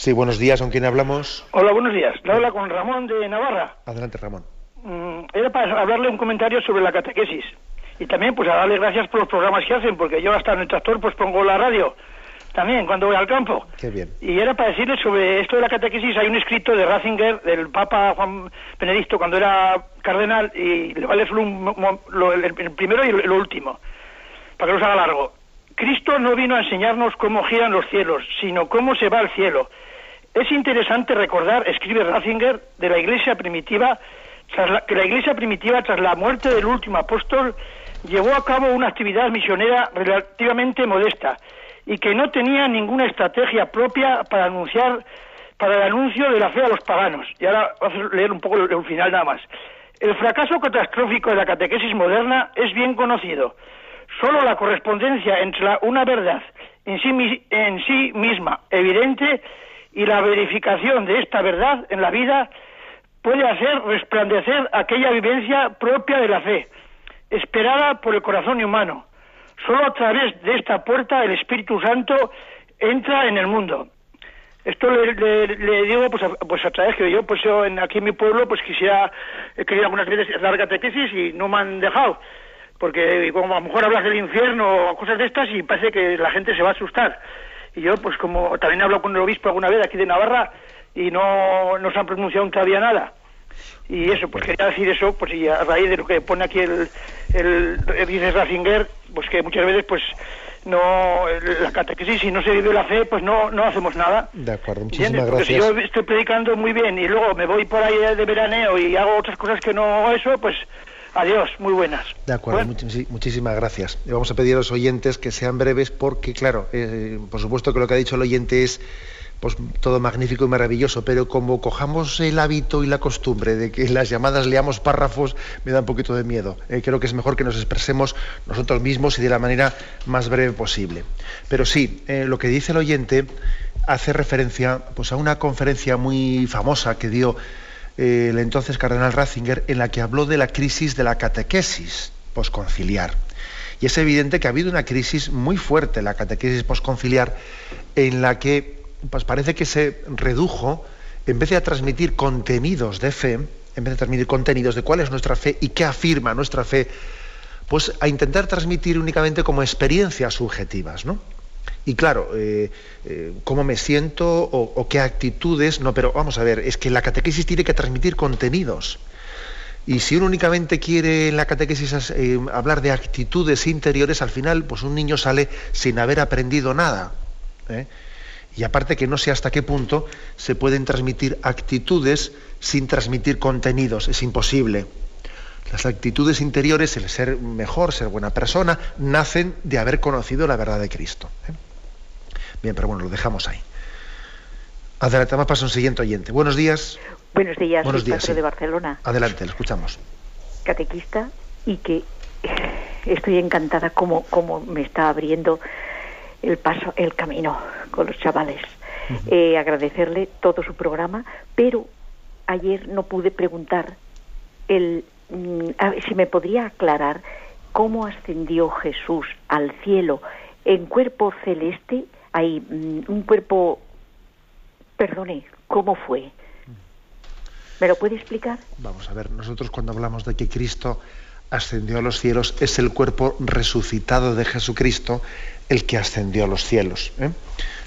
[0.00, 1.46] Sí, buenos días, ¿con quién hablamos?
[1.50, 2.14] Hola, buenos días.
[2.24, 3.74] Le habla con Ramón de Navarra.
[3.84, 4.44] Adelante, Ramón.
[4.82, 7.44] Mm, era para hablarle un comentario sobre la catequesis.
[7.98, 10.60] Y también, pues, a darle gracias por los programas que hacen, porque yo hasta en
[10.60, 11.94] el tractor, pues, pongo la radio
[12.54, 13.66] también cuando voy al campo.
[13.78, 14.08] Qué bien.
[14.22, 17.68] Y era para decirle sobre esto de la catequesis, hay un escrito de Ratzinger, del
[17.68, 23.78] Papa Juan Benedicto, cuando era cardenal, y le vale solo el, primero y el, último,
[24.56, 25.34] para que los haga largo.
[25.74, 29.68] Cristo no vino a enseñarnos cómo giran los cielos, sino cómo se va al cielo.
[30.34, 33.98] Es interesante recordar, escribe Ratzinger, de la iglesia primitiva,
[34.86, 37.54] que la iglesia primitiva, tras la muerte del último apóstol,
[38.06, 41.36] llevó a cabo una actividad misionera relativamente modesta
[41.84, 45.04] y que no tenía ninguna estrategia propia para anunciar
[45.58, 47.26] para el anuncio de la fe a los paganos.
[47.38, 49.40] Y ahora voy a leer un poco el, final nada más.
[49.98, 53.56] El fracaso catastrófico de la catequesis moderna es bien conocido.
[54.20, 56.42] Solo la correspondencia entre una verdad
[56.86, 59.42] en sí, en sí misma evidente
[59.92, 62.50] y la verificación de esta verdad en la vida
[63.22, 66.68] puede hacer resplandecer aquella vivencia propia de la fe,
[67.28, 69.06] esperada por el corazón humano.
[69.66, 72.32] Solo a través de esta puerta el Espíritu Santo
[72.78, 73.88] entra en el mundo.
[74.64, 77.40] Esto le, digo pues a, pues a través que yo pues
[77.82, 79.10] aquí en mi pueblo pues quisiera
[79.56, 82.18] he querido algunas veces dar catequesis y no me han dejado
[82.80, 86.16] porque como a lo mejor hablas del infierno o cosas de estas y parece que
[86.16, 87.20] la gente se va a asustar.
[87.74, 90.52] Y yo, pues como también hablo con el obispo alguna vez aquí de Navarra
[90.94, 93.12] y no, no se han pronunciado todavía nada.
[93.88, 96.60] Y eso, pues quería decir eso, pues y a raíz de lo que pone aquí
[96.60, 96.88] el,
[97.34, 100.02] el, el Ratzinger, pues que muchas veces pues
[100.64, 101.24] no
[101.60, 104.28] la catequesis si no se vive la fe pues no no hacemos nada.
[104.32, 107.82] De acuerdo muchísimas gracias si yo estoy predicando muy bien y luego me voy por
[107.82, 110.54] ahí de veraneo y hago otras cosas que no eso pues
[111.14, 112.06] Adiós, muy buenas.
[112.26, 112.64] De acuerdo,
[113.08, 113.98] muchísimas gracias.
[114.06, 117.72] Y vamos a pedir a los oyentes que sean breves porque, claro, eh, por supuesto
[117.72, 118.80] que lo que ha dicho el oyente es
[119.40, 123.86] pues todo magnífico y maravilloso, pero como cojamos el hábito y la costumbre de que
[123.86, 125.34] en las llamadas leamos párrafos,
[125.64, 126.58] me da un poquito de miedo.
[126.68, 128.14] Eh, creo que es mejor que nos expresemos
[128.46, 131.04] nosotros mismos y de la manera más breve posible.
[131.48, 133.24] Pero sí, eh, lo que dice el oyente
[133.86, 137.34] hace referencia pues, a una conferencia muy famosa que dio
[138.00, 143.14] el entonces cardenal Ratzinger en la que habló de la crisis de la catequesis posconciliar.
[143.78, 147.36] Y es evidente que ha habido una crisis muy fuerte, la catequesis posconciliar,
[147.96, 148.80] en la que
[149.10, 150.84] pues parece que se redujo,
[151.26, 155.10] en vez de transmitir contenidos de fe, en vez de transmitir contenidos de cuál es
[155.10, 156.88] nuestra fe y qué afirma nuestra fe,
[157.68, 161.18] pues a intentar transmitir únicamente como experiencias subjetivas, ¿no?
[161.84, 162.70] Y claro, eh,
[163.04, 167.02] eh, cómo me siento o, qué actitudes, no, pero vamos a ver, es que la
[167.02, 168.98] catequesis tiene que transmitir contenidos.
[169.86, 174.64] Y si uno únicamente quiere en la catequesis eh, hablar de actitudes interiores, al final,
[174.64, 177.14] pues un niño sale sin haber aprendido nada.
[178.56, 180.06] Y aparte que no sé hasta qué punto
[180.36, 184.86] se pueden transmitir actitudes sin transmitir contenidos, es imposible.
[185.72, 190.80] Las actitudes interiores, el ser mejor, ser buena persona, nacen de haber conocido la verdad
[190.80, 191.28] de Cristo.
[191.48, 191.52] ¿eh?
[192.62, 193.60] Bien, pero bueno, lo dejamos ahí.
[194.98, 196.32] Adelante, vamos a un siguiente oyente.
[196.32, 196.98] Buenos días.
[197.32, 199.00] Buenos días, Buenos días de Barcelona.
[199.04, 199.98] Adelante, lo escuchamos.
[200.64, 201.30] Catequista
[201.64, 202.02] y que
[203.06, 205.60] estoy encantada como, como me está abriendo
[206.42, 207.58] el paso, el camino
[207.90, 208.60] con los chavales.
[209.26, 211.86] Eh, agradecerle todo su programa, pero
[212.46, 213.96] ayer no pude preguntar
[214.68, 215.04] el,
[216.06, 217.22] si me podría aclarar
[217.72, 220.20] cómo ascendió Jesús al cielo
[220.64, 223.80] en cuerpo celeste, hay mm, un cuerpo,
[224.96, 226.30] perdone, ¿cómo fue?
[227.80, 228.58] ¿Me lo puede explicar?
[228.78, 231.00] Vamos a ver, nosotros cuando hablamos de que Cristo
[231.48, 235.22] ascendió a los cielos es el cuerpo resucitado de Jesucristo
[235.68, 237.12] el que ascendió a los cielos.
[237.18, 237.30] ¿eh?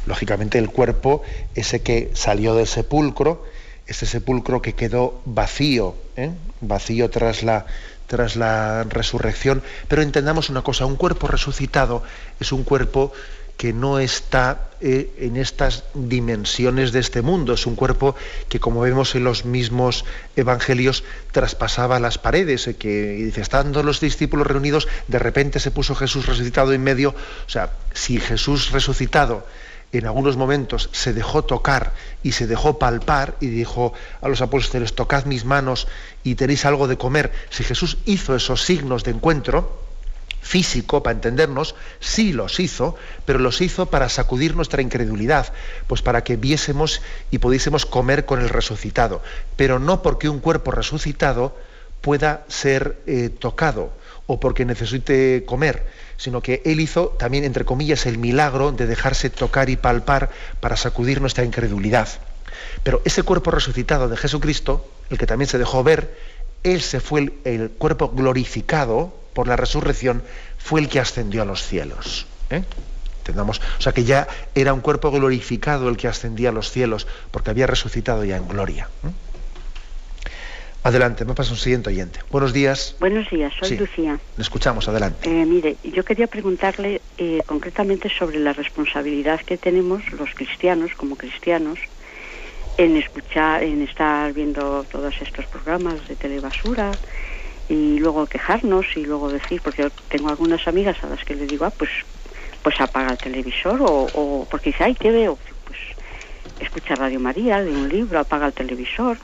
[0.05, 1.21] Lógicamente el cuerpo,
[1.53, 3.45] ese que salió del sepulcro,
[3.88, 6.31] ese sepulcro que quedó vacío, ¿eh?
[6.61, 7.65] vacío tras la,
[8.07, 9.61] tras la resurrección.
[9.88, 12.03] Pero entendamos una cosa, un cuerpo resucitado
[12.39, 13.11] es un cuerpo
[13.57, 17.53] que no está eh, en estas dimensiones de este mundo.
[17.53, 18.15] Es un cuerpo
[18.49, 20.05] que, como vemos en los mismos
[20.36, 25.95] evangelios, traspasaba las paredes, eh, que dice, estando los discípulos reunidos, de repente se puso
[25.95, 27.09] Jesús resucitado en medio.
[27.11, 29.45] O sea, si Jesús resucitado
[29.99, 34.95] en algunos momentos se dejó tocar y se dejó palpar y dijo a los apóstoles,
[34.95, 35.87] tocad mis manos
[36.23, 37.31] y tenéis algo de comer.
[37.49, 39.83] Si Jesús hizo esos signos de encuentro,
[40.41, 45.53] físico, para entendernos, sí los hizo, pero los hizo para sacudir nuestra incredulidad,
[45.87, 49.21] pues para que viésemos y pudiésemos comer con el resucitado,
[49.55, 51.55] pero no porque un cuerpo resucitado
[52.01, 53.93] pueda ser eh, tocado
[54.28, 55.86] o porque necesite comer,
[56.17, 60.78] sino que él hizo también, entre comillas, el milagro de dejarse tocar y palpar para
[60.78, 62.07] sacudir nuestra incredulidad.
[62.84, 66.17] Pero ese cuerpo resucitado de Jesucristo, el que también se dejó ver,
[66.63, 70.24] él se fue el cuerpo glorificado, por la resurrección,
[70.57, 72.28] fue el que ascendió a los cielos.
[72.49, 72.63] ¿eh?
[73.47, 77.49] o sea que ya era un cuerpo glorificado el que ascendía a los cielos, porque
[77.49, 78.89] había resucitado ya en gloria.
[79.03, 79.32] ¿eh?
[80.84, 82.19] Adelante, me pasa un siguiente oyente.
[82.29, 82.95] Buenos días.
[82.99, 84.19] Buenos días, soy Lucía.
[84.36, 85.29] Le escuchamos, adelante.
[85.29, 91.15] Eh, mire, yo quería preguntarle eh, concretamente sobre la responsabilidad que tenemos los cristianos, como
[91.15, 91.79] cristianos,
[92.77, 96.91] en escuchar, en estar viendo todos estos programas de telebasura,
[97.69, 101.47] y luego quejarnos y luego decir, porque yo tengo algunas amigas a las que le
[101.47, 101.91] digo, ah, pues,
[102.61, 105.38] pues apaga el televisor o, porque dice, ay, ¿qué veo?
[105.65, 105.79] Pues
[106.59, 109.17] escucha Radio María, de un libro, apaga el televisor,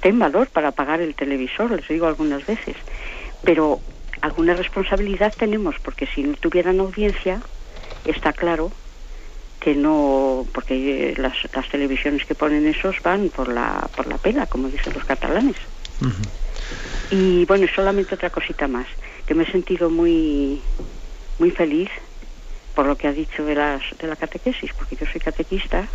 [0.00, 2.76] ten valor para apagar el televisor, les digo algunas veces,
[3.44, 3.80] pero
[4.20, 7.40] alguna responsabilidad tenemos, porque si no tuvieran audiencia,
[8.04, 8.72] está claro
[9.60, 14.46] que no, porque las, las televisiones que ponen esos van por la, por la pela,
[14.46, 15.56] como dicen los catalanes.
[17.10, 18.86] Y bueno, solamente otra cosita más,
[19.26, 20.62] que me he sentido muy,
[21.38, 21.90] muy feliz
[22.74, 25.86] por lo que ha dicho de, las, de la catequesis, porque yo soy catequista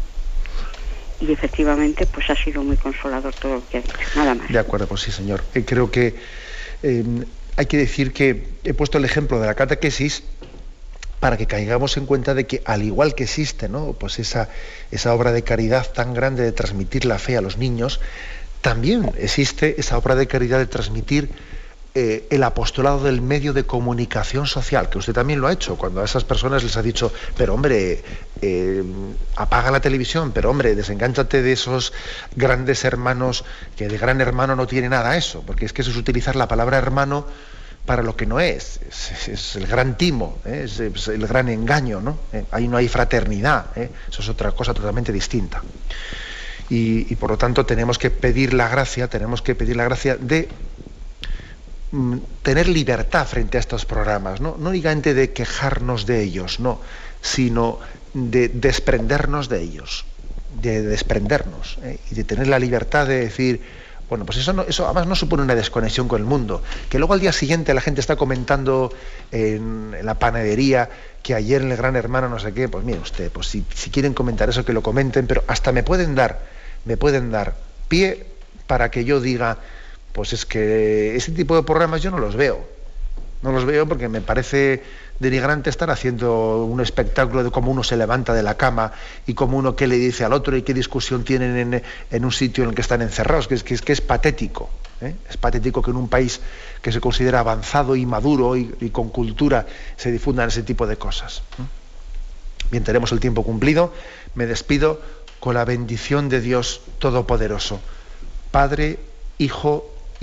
[1.20, 4.49] y efectivamente pues ha sido muy consolador todo lo que ha dicho, nada más.
[4.49, 5.45] De acuerdo, pues sí, señor.
[5.53, 6.16] Eh, creo que
[6.84, 10.24] em, hay que decir que he puesto el ejemplo de la catequesis
[11.20, 13.93] para que caigamos en cuenta de que al igual que existe ¿no?
[13.93, 14.49] pues esa,
[14.91, 17.99] esa obra de caridad tan grande de transmitir la fe a los niños,
[18.61, 21.30] también existe esa obra de caridad de transmitir
[21.98, 26.02] eh, el apostolado del medio de comunicación social, que usted también lo ha hecho, cuando
[26.02, 28.04] a esas personas les ha dicho, pero hombre,
[28.41, 28.84] eh,
[29.38, 31.93] apaga la televisión, pero hombre, desenganchate de esos
[32.36, 33.46] grandes hermanos,
[33.78, 36.50] que de gran hermano no tiene nada eso, porque es que eso es utilizar la
[36.50, 37.28] palabra hermano
[37.86, 38.82] para lo que no es,
[39.30, 40.64] es, el gran timo, ¿eh?
[40.66, 42.18] es, el gran engaño, ¿no?
[42.52, 45.64] ahí no hay fraternidad, eso es otra cosa totalmente distinta.
[46.70, 50.18] Y, y por lo tanto tenemos que pedir la gracia, tenemos que pedir la gracia
[50.18, 50.50] de
[52.41, 54.56] tener libertad frente a estos programas, ¿no?
[54.60, 56.80] no únicamente de quejarnos de ellos, no,
[57.22, 57.80] sino
[58.14, 60.06] de desprendernos de ellos,
[60.62, 62.00] de desprendernos ¿eh?
[62.12, 63.62] y de tener la libertad de decir,
[64.10, 67.14] bueno, pues eso, no, eso además no supone una desconexión con el mundo, que luego
[67.14, 68.93] al día siguiente la gente está comentando
[69.32, 70.89] en, la panadería
[71.24, 73.89] que ayer en el Gran Hermano no sé qué, pues mire usted, pues si, si
[73.89, 76.41] quieren comentar eso que lo comenten, pero hasta me pueden dar,
[76.86, 77.56] me pueden dar
[77.88, 78.28] pie
[78.68, 79.58] para que yo diga,
[80.16, 82.66] pues es que ese tipo de programas yo no los veo.
[83.41, 84.82] No los veo porque me parece
[85.20, 88.93] denigrante estar haciendo un espectáculo de cómo uno se levanta de la cama
[89.28, 92.63] y cómo uno qué le dice al otro y qué discusión tienen en, un sitio
[92.63, 94.70] en el que están encerrados, que es, que es, patético.
[95.01, 95.16] ¿eh?
[95.30, 96.39] Es patético que en un país
[96.82, 101.41] que se considera avanzado y maduro y, con cultura se difundan ese tipo de cosas.
[102.72, 103.93] Bien, tenemos el tiempo cumplido.
[104.34, 105.01] Me despido
[105.41, 107.82] con la bendición de Dios Todopoderoso,
[108.51, 108.97] Padre,
[109.38, 109.91] Hijo